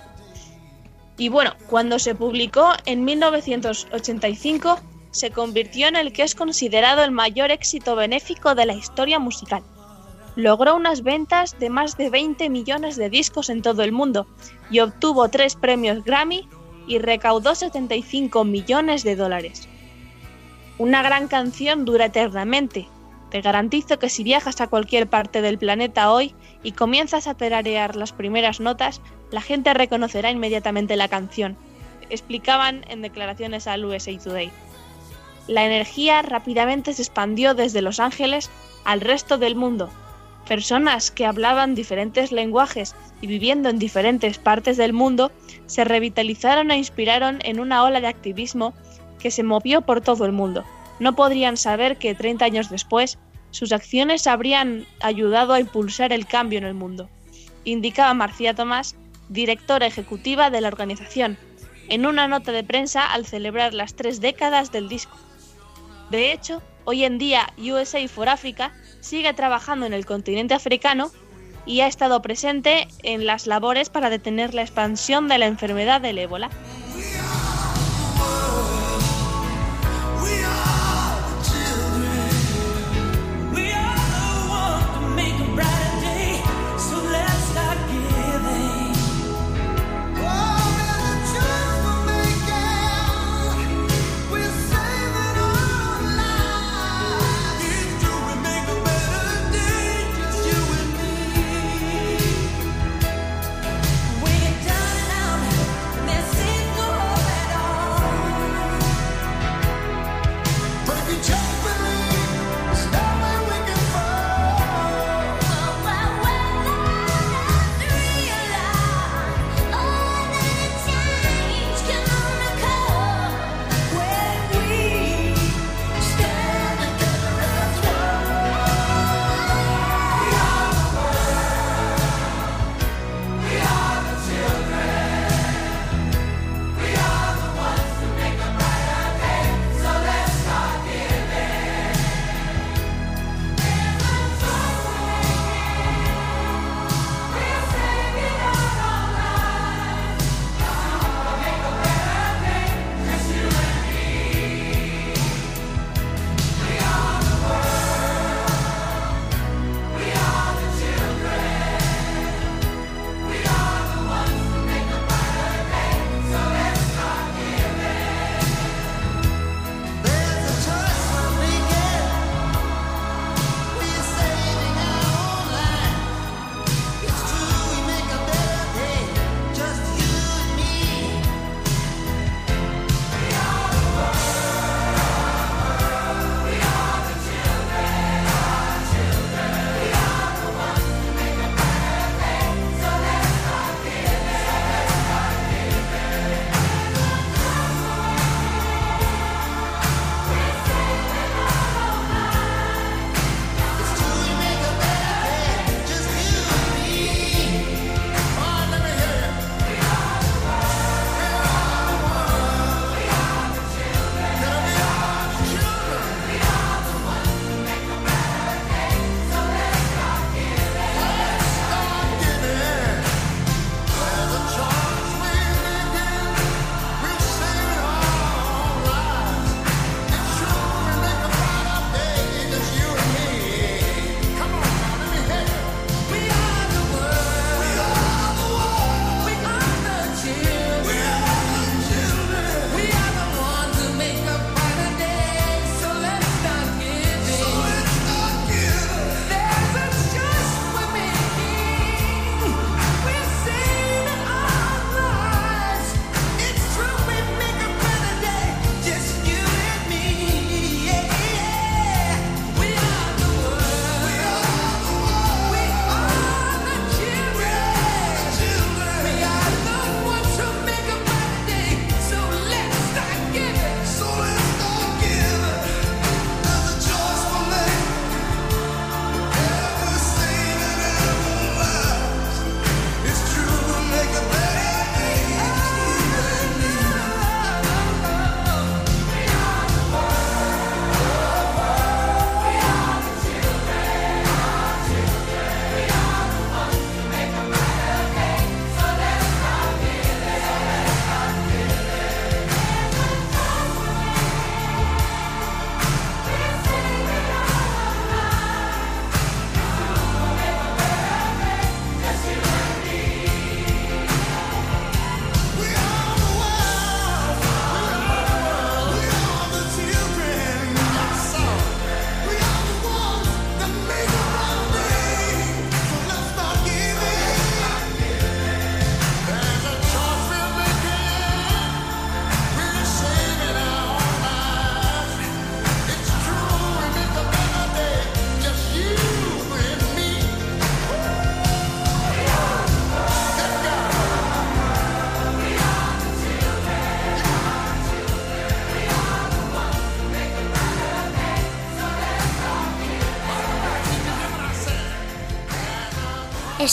Y 1.19 1.29
bueno, 1.29 1.55
cuando 1.69 1.99
se 1.99 2.15
publicó 2.15 2.73
en 2.85 3.05
1985 3.05 4.81
se 5.11 5.31
convirtió 5.31 5.89
en 5.89 5.97
el 5.97 6.13
que 6.13 6.23
es 6.23 6.35
considerado 6.35 7.03
el 7.03 7.11
mayor 7.11 7.51
éxito 7.51 7.97
benéfico 7.97 8.55
de 8.55 8.67
la 8.67 8.75
historia 8.75 9.19
musical 9.19 9.63
logró 10.37 10.77
unas 10.77 11.03
ventas 11.03 11.59
de 11.59 11.71
más 11.71 11.97
de 11.97 12.11
20 12.11 12.51
millones 12.51 12.97
de 12.97 13.09
discos 13.09 13.49
en 13.49 13.63
todo 13.63 13.83
el 13.83 13.91
mundo 13.91 14.27
y 14.71 14.81
obtuvo 14.81 15.29
tres 15.31 15.57
premios 15.57 16.05
Grammy 16.05 16.47
y 16.87 16.99
recaudó 16.99 17.55
75 17.55 18.45
millones 18.45 19.03
de 19.03 19.17
dólares. 19.17 19.67
Una 20.79 21.03
gran 21.03 21.27
canción 21.27 21.87
dura 21.87 22.05
eternamente. 22.05 22.87
Te 23.31 23.41
garantizo 23.41 23.99
que 23.99 24.11
si 24.11 24.23
viajas 24.23 24.61
a 24.61 24.69
cualquier 24.69 25.09
parte 25.09 25.41
del 25.41 25.59
planeta 25.59 26.13
hoy 26.13 26.35
y 26.63 26.73
comienzas 26.73 27.27
a 27.27 27.35
tararear 27.35 27.97
las 27.97 28.13
primeras 28.13 28.61
notas, 28.61 29.01
la 29.31 29.41
gente 29.41 29.73
reconocerá 29.75 30.31
inmediatamente 30.31 30.97
la 30.97 31.09
canción, 31.09 31.57
explicaban 32.11 32.85
en 32.89 33.03
declaraciones 33.03 33.67
al 33.67 33.85
USA 33.85 34.17
Today. 34.19 34.53
La 35.49 35.65
energía 35.65 36.23
rápidamente 36.23 36.93
se 36.93 37.03
expandió 37.03 37.55
desde 37.55 37.83
Los 37.83 38.01
Ángeles 38.01 38.51
al 38.85 39.01
resto 39.01 39.39
del 39.39 39.57
mundo 39.57 39.91
Personas 40.47 41.11
que 41.11 41.27
hablaban 41.27 41.75
diferentes 41.75 42.31
lenguajes 42.31 42.95
y 43.21 43.27
viviendo 43.27 43.69
en 43.69 43.79
diferentes 43.79 44.39
partes 44.39 44.77
del 44.77 44.93
mundo 44.93 45.33
se 45.67 45.85
revitalizaron 45.85 46.71
e 46.71 46.77
inspiraron 46.77 47.41
en 47.43 47.59
una 47.59 47.83
ola 47.83 48.01
de 48.01 48.07
activismo 48.07 48.73
que 49.19 49.31
se 49.31 49.43
movió 49.43 49.83
por 49.83 50.01
todo 50.01 50.25
el 50.25 50.33
mundo. 50.33 50.65
No 51.01 51.17
podrían 51.17 51.57
saber 51.57 51.97
que 51.97 52.15
30 52.15 52.45
años 52.45 52.71
después 52.71 53.19
sus 53.51 53.73
acciones 53.73 54.27
habrían 54.27 54.87
ayudado 55.01 55.53
a 55.53 55.61
impulsar 55.61 56.13
el 56.13 56.27
cambio 56.27 56.59
en 56.59 56.65
el 56.65 56.75
mundo, 56.75 57.09
indicaba 57.65 58.15
Marcia 58.15 58.55
Tomás, 58.55 58.97
directora 59.29 59.87
ejecutiva 59.87 60.51
de 60.51 60.61
la 60.61 60.69
organización, 60.69 61.37
en 61.89 62.07
una 62.07 62.29
nota 62.29 62.53
de 62.53 62.65
prensa 62.65 63.07
al 63.07 63.27
celebrar 63.27 63.75
las 63.75 63.95
tres 63.95 64.21
décadas 64.21 64.73
del 64.73 64.89
disco. 64.89 65.17
De 66.11 66.33
hecho, 66.33 66.63
hoy 66.87 67.05
en 67.05 67.19
día 67.19 67.53
USA 67.59 68.09
for 68.09 68.31
Africa 68.31 68.73
sigue 69.01 69.35
trabajando 69.35 69.85
en 69.85 69.93
el 69.93 70.07
continente 70.07 70.55
africano 70.55 71.11
y 71.67 71.81
ha 71.81 71.89
estado 71.89 72.23
presente 72.23 72.89
en 73.03 73.27
las 73.27 73.47
labores 73.47 73.91
para 73.91 74.09
detener 74.09 74.55
la 74.55 74.63
expansión 74.63 75.29
de 75.29 75.37
la 75.37 75.47
enfermedad 75.47 76.01
del 76.01 76.19
ébola. 76.19 76.49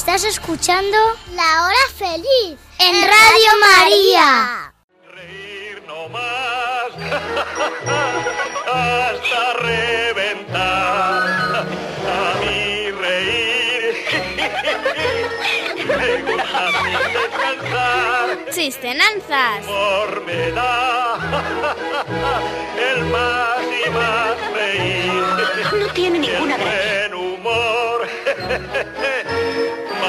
Estás 0.05 0.25
escuchando 0.25 0.97
La 1.33 1.63
Hora 1.65 1.87
Feliz 1.95 2.59
en 2.77 2.93
Radio 3.03 3.51
María. 3.61 4.73
Reír 5.15 5.81
no 5.87 6.09
más 6.09 6.91
hasta 8.67 9.53
reventar. 9.61 11.23
A 12.05 12.35
mí 12.41 12.91
reír 12.91 13.95
me 15.87 16.21
gusta 16.33 16.61
sin 16.83 16.99
descansar. 17.13 18.51
Chistenanzas. 18.53 19.65
Humor 19.65 20.09
me 20.25 20.51
da 20.51 21.15
el 22.91 22.99
más 23.05 23.63
y 23.63 23.89
más 23.89 24.35
reír. 24.53 25.79
No 25.79 25.87
tiene 25.93 26.19
ninguna 26.19 26.55
el 26.55 26.61
gracia. 26.61 27.07
buen 27.07 27.13
humor, 27.13 28.07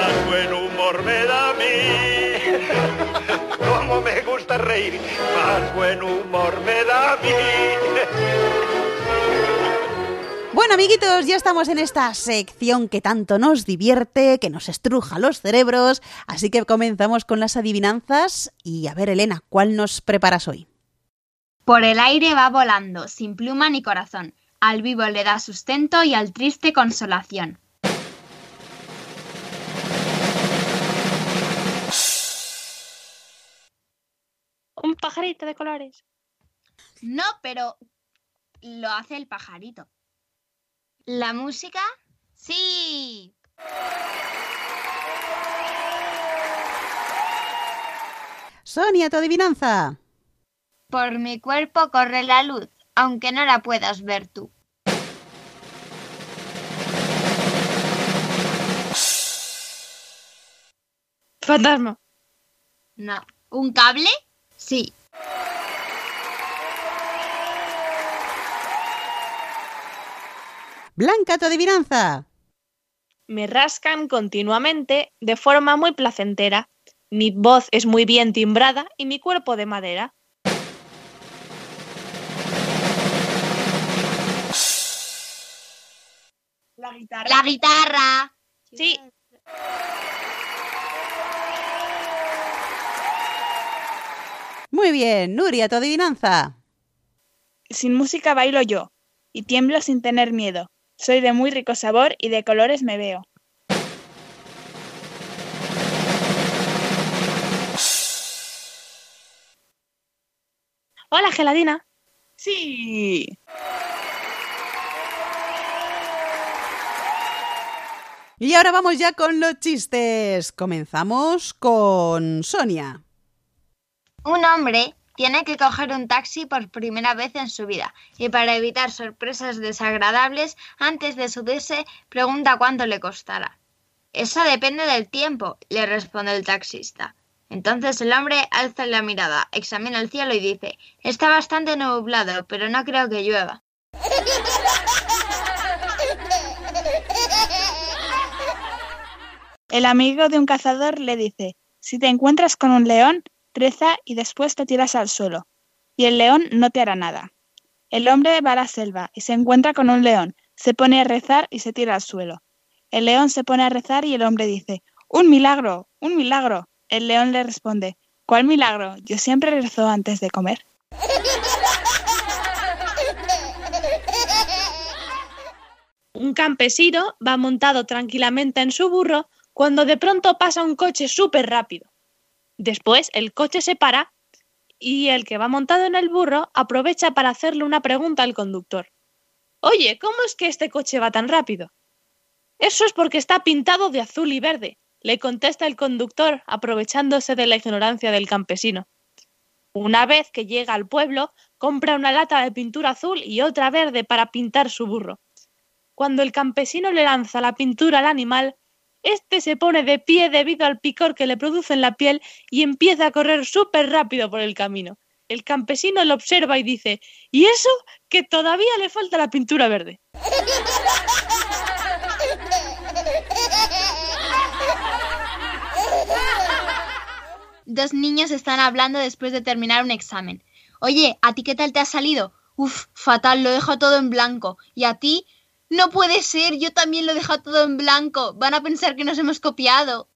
más 0.05 0.27
buen 0.27 0.53
humor 0.53 1.03
me 1.03 1.25
da 1.25 1.51
a 1.51 1.55
mí. 1.55 1.75
Como 3.59 4.01
me 4.03 4.21
gusta 4.23 4.59
reír, 4.59 5.01
más 5.35 5.75
buen 5.75 6.03
humor 6.03 6.61
me 6.65 6.85
da 6.85 7.15
a 7.15 7.17
mí. 7.17 7.31
Bueno, 10.53 10.75
amiguitos, 10.75 11.27
ya 11.27 11.37
estamos 11.37 11.69
en 11.69 11.79
esta 11.79 12.13
sección 12.15 12.89
que 12.89 13.01
tanto 13.01 13.39
nos 13.39 13.65
divierte, 13.65 14.39
que 14.39 14.51
nos 14.51 14.69
estruja 14.69 15.19
los 15.19 15.41
cerebros, 15.41 16.01
así 16.27 16.49
que 16.51 16.65
comenzamos 16.65 17.25
con 17.25 17.41
las 17.41 17.57
adivinanzas 17.57 18.53
y 18.63 18.87
a 18.87 18.95
ver, 18.95 19.09
Elena, 19.09 19.43
¿cuál 19.49 19.75
nos 19.75 20.01
preparas 20.01 20.47
hoy? 20.47 20.67
Por 21.65 21.83
el 21.83 21.99
aire 21.99 22.35
va 22.35 22.51
volando, 22.51 23.09
sin 23.09 23.37
pluma 23.37 23.71
ni 23.71 23.83
corazón. 23.83 24.35
Al 24.61 24.83
vivo 24.83 25.05
le 25.07 25.25
da 25.25 25.41
sustento 25.41 26.05
y 26.05 26.15
al 26.15 26.33
triste 26.33 26.73
consolación. 26.73 27.59
Pajarito 35.15 35.47
de 35.47 35.55
colores. 35.55 36.05
No, 37.01 37.23
pero 37.41 37.77
lo 38.63 38.89
hace 38.89 39.17
el 39.17 39.29
pajarito. 39.29 39.87
¿La 41.05 41.33
música? 41.33 41.81
Sí. 42.35 43.33
Sonia, 48.65 49.09
tu 49.09 49.19
adivinanza. 49.19 49.99
Por 50.89 51.19
mi 51.21 51.39
cuerpo 51.41 51.91
corre 51.93 52.25
la 52.25 52.43
luz, 52.43 52.69
aunque 52.97 53.31
no 53.31 53.45
la 53.45 53.61
puedas 53.61 54.03
ver 54.03 54.27
tú. 54.27 54.51
Fantasma. 61.43 62.01
No. 62.97 63.25
¿Un 63.51 63.73
cable? 63.73 64.09
Sí. 64.57 64.93
Blanca, 70.97 71.39
tu 71.39 71.47
adivinanza. 71.47 72.25
Me 73.27 73.49
rascan 73.49 74.07
continuamente 74.07 75.13
de 75.21 75.37
forma 75.37 75.77
muy 75.77 75.93
placentera. 75.93 76.71
Mi 77.11 77.33
voz 77.33 77.69
es 77.73 77.85
muy 77.85 78.05
bien 78.05 78.33
timbrada 78.33 78.87
y 78.97 79.07
mi 79.07 79.19
cuerpo 79.19 79.57
de 79.57 79.67
madera. 79.67 80.15
La 86.77 86.93
guitarra. 86.93 87.29
La 87.29 87.43
guitarra. 87.43 88.37
Sí, 88.73 89.01
Muy 94.75 94.91
bien, 94.91 95.37
Nuria, 95.37 95.69
tu 95.69 95.77
adivinanza. 95.77 96.57
Sin 97.71 97.95
música 97.95 98.35
bailo 98.35 98.61
yo, 98.61 98.91
y 99.33 99.43
tiemblo 99.43 99.81
sin 99.81 100.03
tener 100.03 100.33
miedo. 100.33 100.67
Soy 100.99 101.21
de 101.21 101.33
muy 101.33 101.53
rico 101.53 101.77
sabor 101.77 102.17
y 102.19 102.29
de 102.29 102.43
colores 102.43 102.83
me 102.83 102.99
veo. 102.99 103.23
hola 111.09 111.31
geladina. 111.31 111.87
Sí. 112.35 113.39
Y 118.41 118.55
ahora 118.55 118.73
vamos 118.73 118.99
ya 118.99 119.13
con 119.13 119.39
los 119.39 119.61
chistes. 119.61 120.51
Comenzamos 120.51 121.55
con 121.55 122.43
Sonia. 122.43 123.04
Un 124.25 124.43
hombre 124.45 124.95
tiene 125.17 125.45
que 125.45 125.59
coger 125.59 125.93
un 125.93 126.09
taxi 126.09 126.47
por 126.47 126.71
primera 126.71 127.13
vez 127.13 127.35
en 127.35 127.51
su 127.51 127.67
vida 127.67 127.95
y 128.17 128.31
para 128.31 128.57
evitar 128.57 128.91
sorpresas 128.91 129.59
desagradables, 129.59 130.57
antes 130.79 131.15
de 131.17 131.29
subirse, 131.29 131.85
pregunta 132.09 132.57
cuánto 132.57 132.87
le 132.87 133.01
costará. 133.01 133.59
Eso 134.15 134.43
depende 134.45 134.87
del 134.87 135.11
tiempo, 135.11 135.59
le 135.69 135.85
responde 135.85 136.35
el 136.35 136.45
taxista. 136.45 137.15
Entonces 137.51 138.01
el 138.01 138.13
hombre 138.15 138.49
alza 138.51 138.87
la 138.87 139.03
mirada, 139.03 139.47
examina 139.53 140.01
el 140.01 140.11
cielo 140.11 140.33
y 140.33 140.41
dice, 140.41 140.79
está 141.01 141.29
bastante 141.29 141.77
nublado, 141.77 142.47
pero 142.47 142.71
no 142.71 142.83
creo 142.85 143.11
que 143.11 143.23
llueva. 143.23 143.63
El 149.69 149.85
amigo 149.85 150.29
de 150.29 150.39
un 150.39 150.47
cazador 150.47 150.99
le 150.99 151.17
dice, 151.17 151.57
si 151.81 151.99
te 151.99 152.07
encuentras 152.07 152.57
con 152.57 152.71
un 152.71 152.89
león, 152.89 153.23
reza 153.55 153.97
y 154.05 154.15
después 154.15 154.55
te 154.55 154.67
tiras 154.67 154.95
al 154.95 155.09
suelo, 155.09 155.47
y 155.97 156.07
el 156.07 156.19
león 156.19 156.45
no 156.51 156.71
te 156.71 156.81
hará 156.81 156.97
nada. 156.97 157.33
El 157.91 158.09
hombre 158.09 158.41
va 158.41 158.53
a 158.53 158.57
la 158.57 158.67
selva 158.67 159.11
y 159.15 159.21
se 159.21 159.33
encuentra 159.33 159.73
con 159.73 159.89
un 159.89 160.03
león, 160.03 160.35
se 160.57 160.75
pone 160.75 161.01
a 161.01 161.05
rezar 161.05 161.47
y 161.51 161.61
se 161.61 161.73
tira 161.73 161.95
al 161.95 162.03
suelo. 162.03 162.43
El 162.91 163.07
león 163.07 163.31
se 163.31 163.45
pone 163.45 163.63
a 163.63 163.71
rezar 163.71 164.05
y 164.05 164.15
el 164.15 164.23
hombre 164.23 164.47
dice, 164.47 164.83
¡Un 165.09 165.31
milagro! 165.31 165.89
¡Un 166.01 166.17
milagro! 166.17 166.69
El 166.89 167.09
león 167.09 167.33
le 167.33 167.43
responde, 167.43 167.97
¿Cuál 168.27 168.45
milagro? 168.45 168.97
Yo 169.03 169.19
siempre 169.19 169.51
rezo 169.51 169.87
antes 169.87 170.21
de 170.21 170.31
comer. 170.31 170.65
Un 176.15 176.33
campesino 176.33 177.17
va 177.27 177.37
montado 177.37 177.85
tranquilamente 177.85 178.63
en 178.63 178.73
su 178.73 178.89
burro 178.89 179.29
cuando 179.53 179.85
de 179.85 179.97
pronto 179.99 180.39
pasa 180.39 180.63
un 180.63 180.75
coche 180.75 181.07
súper 181.07 181.51
rápido. 181.51 181.91
Después 182.57 183.11
el 183.15 183.33
coche 183.33 183.61
se 183.61 183.77
para 183.77 184.13
y 184.79 185.09
el 185.09 185.25
que 185.25 185.39
va 185.39 185.49
montado 185.49 185.85
en 185.87 185.95
el 185.95 186.09
burro 186.09 186.51
aprovecha 186.55 187.13
para 187.13 187.31
hacerle 187.31 187.65
una 187.65 187.81
pregunta 187.81 188.23
al 188.23 188.35
conductor. 188.35 188.89
Oye, 189.61 189.99
¿cómo 189.99 190.17
es 190.27 190.35
que 190.35 190.47
este 190.47 190.69
coche 190.69 190.99
va 190.99 191.11
tan 191.11 191.29
rápido? 191.29 191.73
Eso 192.59 192.85
es 192.85 192.93
porque 192.93 193.19
está 193.19 193.45
pintado 193.45 193.91
de 193.91 194.01
azul 194.01 194.33
y 194.33 194.41
verde, 194.41 194.79
le 195.01 195.19
contesta 195.19 195.67
el 195.67 195.77
conductor, 195.77 196.43
aprovechándose 196.47 197.35
de 197.35 197.47
la 197.47 197.57
ignorancia 197.57 198.11
del 198.11 198.27
campesino. 198.27 198.89
Una 199.75 200.07
vez 200.07 200.31
que 200.31 200.47
llega 200.47 200.73
al 200.73 200.87
pueblo, 200.87 201.33
compra 201.59 201.97
una 201.97 202.13
lata 202.13 202.43
de 202.43 202.53
pintura 202.53 202.91
azul 202.91 203.21
y 203.23 203.41
otra 203.41 203.71
verde 203.71 204.05
para 204.05 204.31
pintar 204.31 204.71
su 204.71 204.87
burro. 204.87 205.21
Cuando 205.95 206.23
el 206.23 206.33
campesino 206.33 206.93
le 206.93 207.05
lanza 207.05 207.41
la 207.41 207.55
pintura 207.55 207.99
al 207.99 208.07
animal, 208.07 208.57
este 209.05 209.41
se 209.41 209.57
pone 209.57 209.83
de 209.83 209.99
pie 209.99 210.31
debido 210.31 210.67
al 210.67 210.81
picor 210.81 211.15
que 211.15 211.27
le 211.27 211.37
produce 211.37 211.75
en 211.75 211.81
la 211.81 211.93
piel 211.93 212.21
y 212.51 212.63
empieza 212.63 213.07
a 213.07 213.11
correr 213.11 213.45
súper 213.47 213.91
rápido 213.91 214.31
por 214.31 214.41
el 214.41 214.55
camino. 214.55 214.99
El 215.29 215.45
campesino 215.45 216.05
lo 216.05 216.15
observa 216.15 216.59
y 216.59 216.63
dice, 216.63 217.01
¿y 217.31 217.47
eso? 217.47 217.69
Que 218.09 218.23
todavía 218.23 218.77
le 218.79 218.91
falta 218.91 219.17
la 219.17 219.31
pintura 219.31 219.69
verde. 219.69 220.01
Dos 227.67 227.95
niños 227.95 228.31
están 228.31 228.61
hablando 228.61 228.99
después 228.99 229.33
de 229.33 229.41
terminar 229.41 229.83
un 229.83 229.91
examen. 229.91 230.45
Oye, 230.81 231.19
¿a 231.23 231.33
ti 231.33 231.43
qué 231.43 231.55
tal 231.55 231.73
te 231.73 231.81
ha 231.81 231.87
salido? 231.87 232.35
Uf, 232.57 232.87
fatal, 232.93 233.43
lo 233.43 233.51
dejo 233.51 233.79
todo 233.79 233.99
en 233.99 234.11
blanco. 234.11 234.59
¿Y 234.75 234.85
a 234.85 234.95
ti? 234.95 235.27
No 235.71 235.91
puede 235.91 236.23
ser, 236.23 236.59
yo 236.59 236.73
también 236.73 237.07
lo 237.07 237.15
dejo 237.15 237.41
todo 237.41 237.65
en 237.65 237.79
blanco. 237.79 238.35
Van 238.35 238.55
a 238.55 238.63
pensar 238.63 238.97
que 238.97 239.05
nos 239.05 239.19
hemos 239.19 239.41
copiado. 239.41 240.09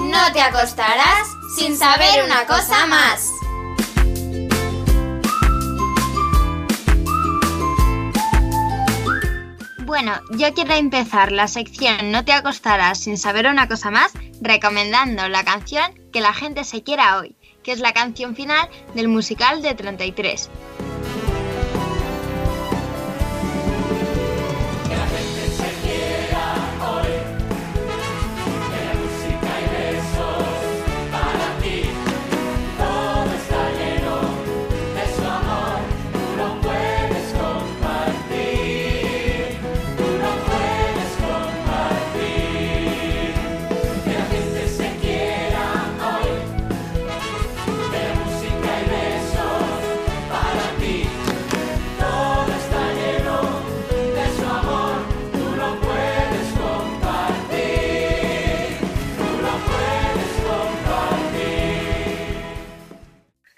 No 0.00 0.32
te 0.32 0.40
acostarás 0.40 1.28
sin 1.56 1.76
saber 1.76 2.24
una 2.24 2.46
cosa 2.46 2.86
más. 2.86 3.33
Bueno, 10.04 10.20
yo 10.32 10.52
quiero 10.52 10.74
empezar 10.74 11.32
la 11.32 11.48
sección 11.48 12.12
No 12.12 12.26
te 12.26 12.34
acostarás 12.34 12.98
sin 12.98 13.16
saber 13.16 13.46
una 13.46 13.68
cosa 13.68 13.90
más 13.90 14.12
recomendando 14.42 15.30
la 15.30 15.44
canción 15.44 15.94
Que 16.12 16.20
la 16.20 16.34
gente 16.34 16.64
se 16.64 16.82
quiera 16.82 17.16
hoy, 17.16 17.36
que 17.62 17.72
es 17.72 17.80
la 17.80 17.94
canción 17.94 18.36
final 18.36 18.68
del 18.94 19.08
musical 19.08 19.62
de 19.62 19.74
33. 19.74 20.50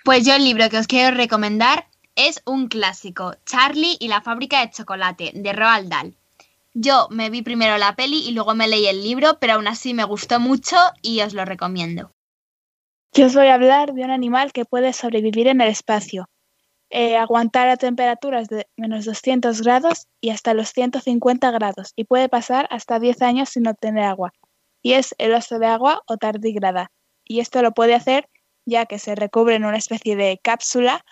Pues 0.06 0.24
yo 0.24 0.36
el 0.36 0.44
libro 0.44 0.68
que 0.70 0.78
os 0.78 0.86
quiero 0.86 1.16
recomendar 1.16 1.88
es 2.14 2.40
un 2.46 2.68
clásico, 2.68 3.34
Charlie 3.44 3.96
y 3.98 4.06
la 4.06 4.20
fábrica 4.20 4.60
de 4.60 4.70
chocolate, 4.70 5.32
de 5.34 5.52
Roald 5.52 5.88
Dahl. 5.88 6.14
Yo 6.74 7.08
me 7.10 7.28
vi 7.28 7.42
primero 7.42 7.76
la 7.76 7.96
peli 7.96 8.20
y 8.20 8.30
luego 8.30 8.54
me 8.54 8.68
leí 8.68 8.86
el 8.86 9.02
libro, 9.02 9.38
pero 9.40 9.54
aún 9.54 9.66
así 9.66 9.94
me 9.94 10.04
gustó 10.04 10.38
mucho 10.38 10.76
y 11.02 11.22
os 11.22 11.34
lo 11.34 11.44
recomiendo. 11.44 12.12
Yo 13.14 13.26
os 13.26 13.34
voy 13.34 13.48
a 13.48 13.54
hablar 13.54 13.94
de 13.94 14.04
un 14.04 14.12
animal 14.12 14.52
que 14.52 14.64
puede 14.64 14.92
sobrevivir 14.92 15.48
en 15.48 15.60
el 15.60 15.70
espacio, 15.70 16.30
eh, 16.88 17.16
aguantar 17.16 17.68
a 17.68 17.76
temperaturas 17.76 18.46
de 18.46 18.68
menos 18.76 19.06
200 19.06 19.60
grados 19.62 20.06
y 20.20 20.30
hasta 20.30 20.54
los 20.54 20.68
150 20.68 21.50
grados, 21.50 21.94
y 21.96 22.04
puede 22.04 22.28
pasar 22.28 22.68
hasta 22.70 23.00
10 23.00 23.22
años 23.22 23.48
sin 23.48 23.66
obtener 23.66 24.04
agua. 24.04 24.32
Y 24.82 24.92
es 24.92 25.16
el 25.18 25.34
oso 25.34 25.58
de 25.58 25.66
agua 25.66 26.02
o 26.06 26.16
tardígrada. 26.16 26.92
Y 27.24 27.40
esto 27.40 27.60
lo 27.60 27.72
puede 27.72 27.96
hacer 27.96 28.28
ya 28.66 28.84
que 28.86 28.98
se 28.98 29.14
recubre 29.14 29.54
en 29.54 29.64
una 29.64 29.78
especie 29.78 30.16
de 30.16 30.38
cápsula 30.42 31.04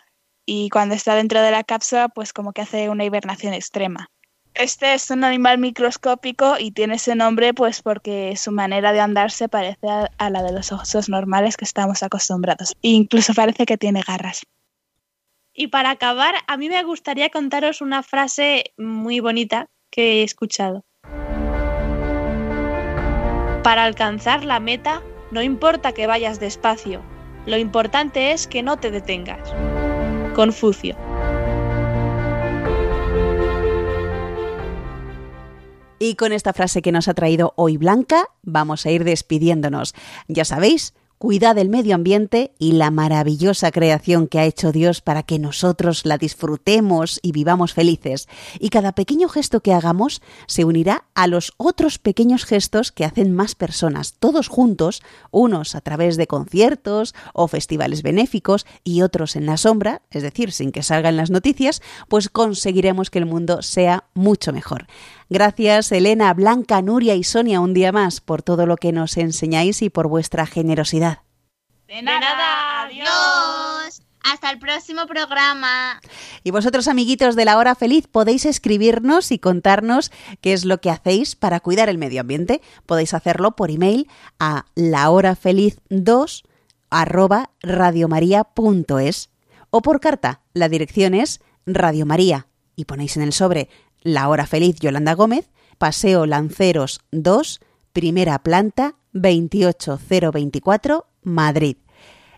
y 0.44 0.68
cuando 0.68 0.94
está 0.94 1.14
dentro 1.14 1.40
de 1.40 1.50
la 1.50 1.64
cápsula 1.64 2.08
pues 2.08 2.32
como 2.32 2.52
que 2.52 2.62
hace 2.62 2.90
una 2.90 3.04
hibernación 3.04 3.54
extrema. 3.54 4.10
Este 4.54 4.94
es 4.94 5.10
un 5.10 5.24
animal 5.24 5.58
microscópico 5.58 6.56
y 6.58 6.70
tiene 6.70 6.94
ese 6.94 7.16
nombre 7.16 7.54
pues 7.54 7.82
porque 7.82 8.36
su 8.36 8.52
manera 8.52 8.92
de 8.92 9.00
andar 9.00 9.32
se 9.32 9.48
parece 9.48 9.88
a, 9.88 10.30
la 10.30 10.42
de 10.42 10.52
los 10.52 10.70
osos 10.70 11.08
normales 11.08 11.56
que 11.56 11.64
estamos 11.64 12.04
acostumbrados. 12.04 12.76
E 12.82 12.90
incluso 12.90 13.34
parece 13.34 13.66
que 13.66 13.76
tiene 13.76 14.02
garras. 14.06 14.42
Y 15.54 15.68
para 15.68 15.90
acabar, 15.90 16.34
a 16.46 16.56
mí 16.56 16.68
me 16.68 16.82
gustaría 16.84 17.30
contaros 17.30 17.80
una 17.80 18.02
frase 18.02 18.72
muy 18.76 19.18
bonita 19.18 19.68
que 19.90 20.20
he 20.20 20.22
escuchado. 20.22 20.84
Para 23.62 23.84
alcanzar 23.84 24.44
la 24.44 24.60
meta, 24.60 25.02
no 25.32 25.42
importa 25.42 25.92
que 25.92 26.06
vayas 26.06 26.38
despacio, 26.38 27.02
lo 27.46 27.58
importante 27.58 28.32
es 28.32 28.46
que 28.46 28.62
no 28.62 28.78
te 28.78 28.90
detengas. 28.90 29.52
Confucio. 30.34 30.96
Y 35.98 36.16
con 36.16 36.32
esta 36.32 36.52
frase 36.52 36.82
que 36.82 36.92
nos 36.92 37.08
ha 37.08 37.14
traído 37.14 37.54
hoy 37.56 37.76
Blanca, 37.76 38.26
vamos 38.42 38.84
a 38.84 38.90
ir 38.90 39.04
despidiéndonos. 39.04 39.94
Ya 40.28 40.44
sabéis, 40.44 40.94
cuida 41.24 41.54
del 41.54 41.70
medio 41.70 41.94
ambiente 41.94 42.52
y 42.58 42.72
la 42.72 42.90
maravillosa 42.90 43.70
creación 43.70 44.28
que 44.28 44.40
ha 44.40 44.44
hecho 44.44 44.72
Dios 44.72 45.00
para 45.00 45.22
que 45.22 45.38
nosotros 45.38 46.04
la 46.04 46.18
disfrutemos 46.18 47.18
y 47.22 47.32
vivamos 47.32 47.72
felices. 47.72 48.28
Y 48.60 48.68
cada 48.68 48.92
pequeño 48.92 49.30
gesto 49.30 49.60
que 49.60 49.72
hagamos 49.72 50.20
se 50.46 50.66
unirá 50.66 51.06
a 51.14 51.26
los 51.26 51.54
otros 51.56 51.98
pequeños 51.98 52.44
gestos 52.44 52.92
que 52.92 53.06
hacen 53.06 53.34
más 53.34 53.54
personas, 53.54 54.16
todos 54.18 54.48
juntos, 54.48 55.02
unos 55.30 55.74
a 55.74 55.80
través 55.80 56.18
de 56.18 56.26
conciertos 56.26 57.14
o 57.32 57.48
festivales 57.48 58.02
benéficos 58.02 58.66
y 58.84 59.00
otros 59.00 59.34
en 59.34 59.46
la 59.46 59.56
sombra, 59.56 60.02
es 60.10 60.22
decir, 60.22 60.52
sin 60.52 60.72
que 60.72 60.82
salgan 60.82 61.16
las 61.16 61.30
noticias, 61.30 61.80
pues 62.10 62.28
conseguiremos 62.28 63.08
que 63.08 63.20
el 63.20 63.24
mundo 63.24 63.62
sea 63.62 64.04
mucho 64.12 64.52
mejor. 64.52 64.88
Gracias 65.34 65.90
Elena, 65.90 66.32
Blanca, 66.32 66.80
Nuria 66.80 67.16
y 67.16 67.24
Sonia 67.24 67.58
un 67.58 67.74
día 67.74 67.90
más 67.90 68.20
por 68.20 68.44
todo 68.44 68.66
lo 68.66 68.76
que 68.76 68.92
nos 68.92 69.16
enseñáis 69.16 69.82
y 69.82 69.90
por 69.90 70.06
vuestra 70.06 70.46
generosidad. 70.46 71.22
De 71.88 72.02
nada, 72.02 72.82
adiós. 72.82 74.00
Hasta 74.22 74.52
el 74.52 74.60
próximo 74.60 75.08
programa. 75.08 76.00
Y 76.44 76.52
vosotros, 76.52 76.86
amiguitos 76.86 77.34
de 77.34 77.46
la 77.46 77.58
hora 77.58 77.74
feliz, 77.74 78.06
podéis 78.06 78.46
escribirnos 78.46 79.32
y 79.32 79.40
contarnos 79.40 80.12
qué 80.40 80.52
es 80.52 80.64
lo 80.64 80.80
que 80.80 80.90
hacéis 80.90 81.34
para 81.34 81.58
cuidar 81.58 81.88
el 81.88 81.98
medio 81.98 82.20
ambiente. 82.20 82.62
Podéis 82.86 83.12
hacerlo 83.12 83.56
por 83.56 83.72
email 83.72 84.08
a 84.38 84.66
lahorafeliz2 84.76 86.44
arroba 86.90 87.50
radiomaria.es 87.60 89.30
o 89.70 89.82
por 89.82 89.98
carta. 89.98 90.42
La 90.52 90.68
dirección 90.68 91.12
es 91.12 91.40
Radio 91.66 92.06
María 92.06 92.46
y 92.76 92.84
ponéis 92.84 93.16
en 93.16 93.24
el 93.24 93.32
sobre 93.32 93.68
La 94.04 94.28
Hora 94.28 94.46
Feliz 94.46 94.76
Yolanda 94.78 95.14
Gómez, 95.14 95.50
Paseo 95.78 96.26
Lanceros 96.26 97.00
2, 97.10 97.60
primera 97.92 98.38
planta, 98.40 98.94
28024, 99.14 101.06
Madrid. 101.22 101.78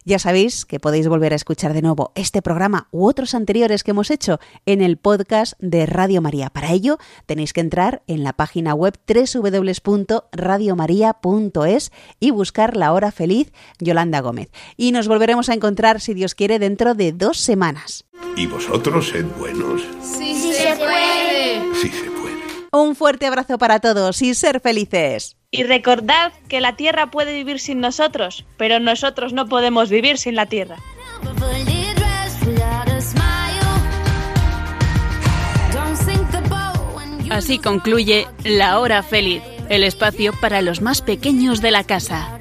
Ya 0.05 0.21
sabéis 0.21 0.65
que 0.65 0.79
podéis 0.79 1.09
volver 1.09 1.33
a 1.33 1.37
escuchar 1.37 1.75
de 1.75 1.83
nuevo 1.83 2.13
este 2.15 2.41
programa 2.41 2.87
u 2.93 3.09
otros 3.09 3.35
anteriores 3.35 3.83
que 3.83 3.91
hemos 3.91 4.13
hecho 4.13 4.39
en 4.65 4.81
el 4.81 4.99
podcast 4.99 5.55
de 5.59 5.87
Radio 5.87 6.23
María. 6.23 6.51
Para 6.51 6.71
ello 6.71 6.99
tenéis 7.27 7.53
que 7.53 7.63
entrar 7.63 8.05
en 8.07 8.23
la 8.23 8.33
página 8.33 8.73
web 8.73 8.97
www.radiomaria.es 9.09 11.93
y 12.21 12.31
buscar 12.31 12.77
la 12.77 12.93
hora 12.93 13.11
feliz 13.11 13.53
Yolanda 13.81 14.21
Gómez. 14.21 14.53
Y 14.77 14.93
nos 14.93 15.09
volveremos 15.09 15.49
a 15.49 15.55
encontrar, 15.55 16.01
si 16.01 16.15
Dios 16.15 16.37
quiere, 16.37 16.61
dentro 16.61 16.95
de 16.95 17.11
dos 17.11 17.39
semanas. 17.39 18.05
¿Y 18.37 18.47
vosotros 18.47 19.09
sed 19.09 19.27
buenos? 19.37 19.83
Sí. 20.01 20.36
Sí 21.81 21.91
se 21.91 22.11
puede. 22.11 22.37
Un 22.73 22.95
fuerte 22.97 23.27
abrazo 23.27 23.59
para 23.59 23.81
todos 23.81 24.21
y 24.23 24.35
ser 24.35 24.61
felices. 24.61 25.37
Y 25.51 25.63
recordad 25.63 26.33
que 26.49 26.61
la 26.61 26.77
Tierra 26.77 27.11
puede 27.11 27.33
vivir 27.33 27.61
sin 27.61 27.81
nosotros, 27.81 28.45
pero 28.57 28.81
nosotros 28.81 29.33
no 29.33 29.47
podemos 29.47 29.89
vivir 29.89 30.19
sin 30.19 30.35
la 30.35 30.47
Tierra. 30.47 30.77
Así 37.31 37.59
concluye 37.59 38.27
La 38.45 38.79
Hora 38.79 39.03
Feliz, 39.03 39.43
el 39.69 39.83
espacio 39.83 40.33
para 40.41 40.63
los 40.63 40.81
más 40.81 41.03
pequeños 41.03 41.61
de 41.61 41.71
la 41.71 41.85
casa. 41.85 42.39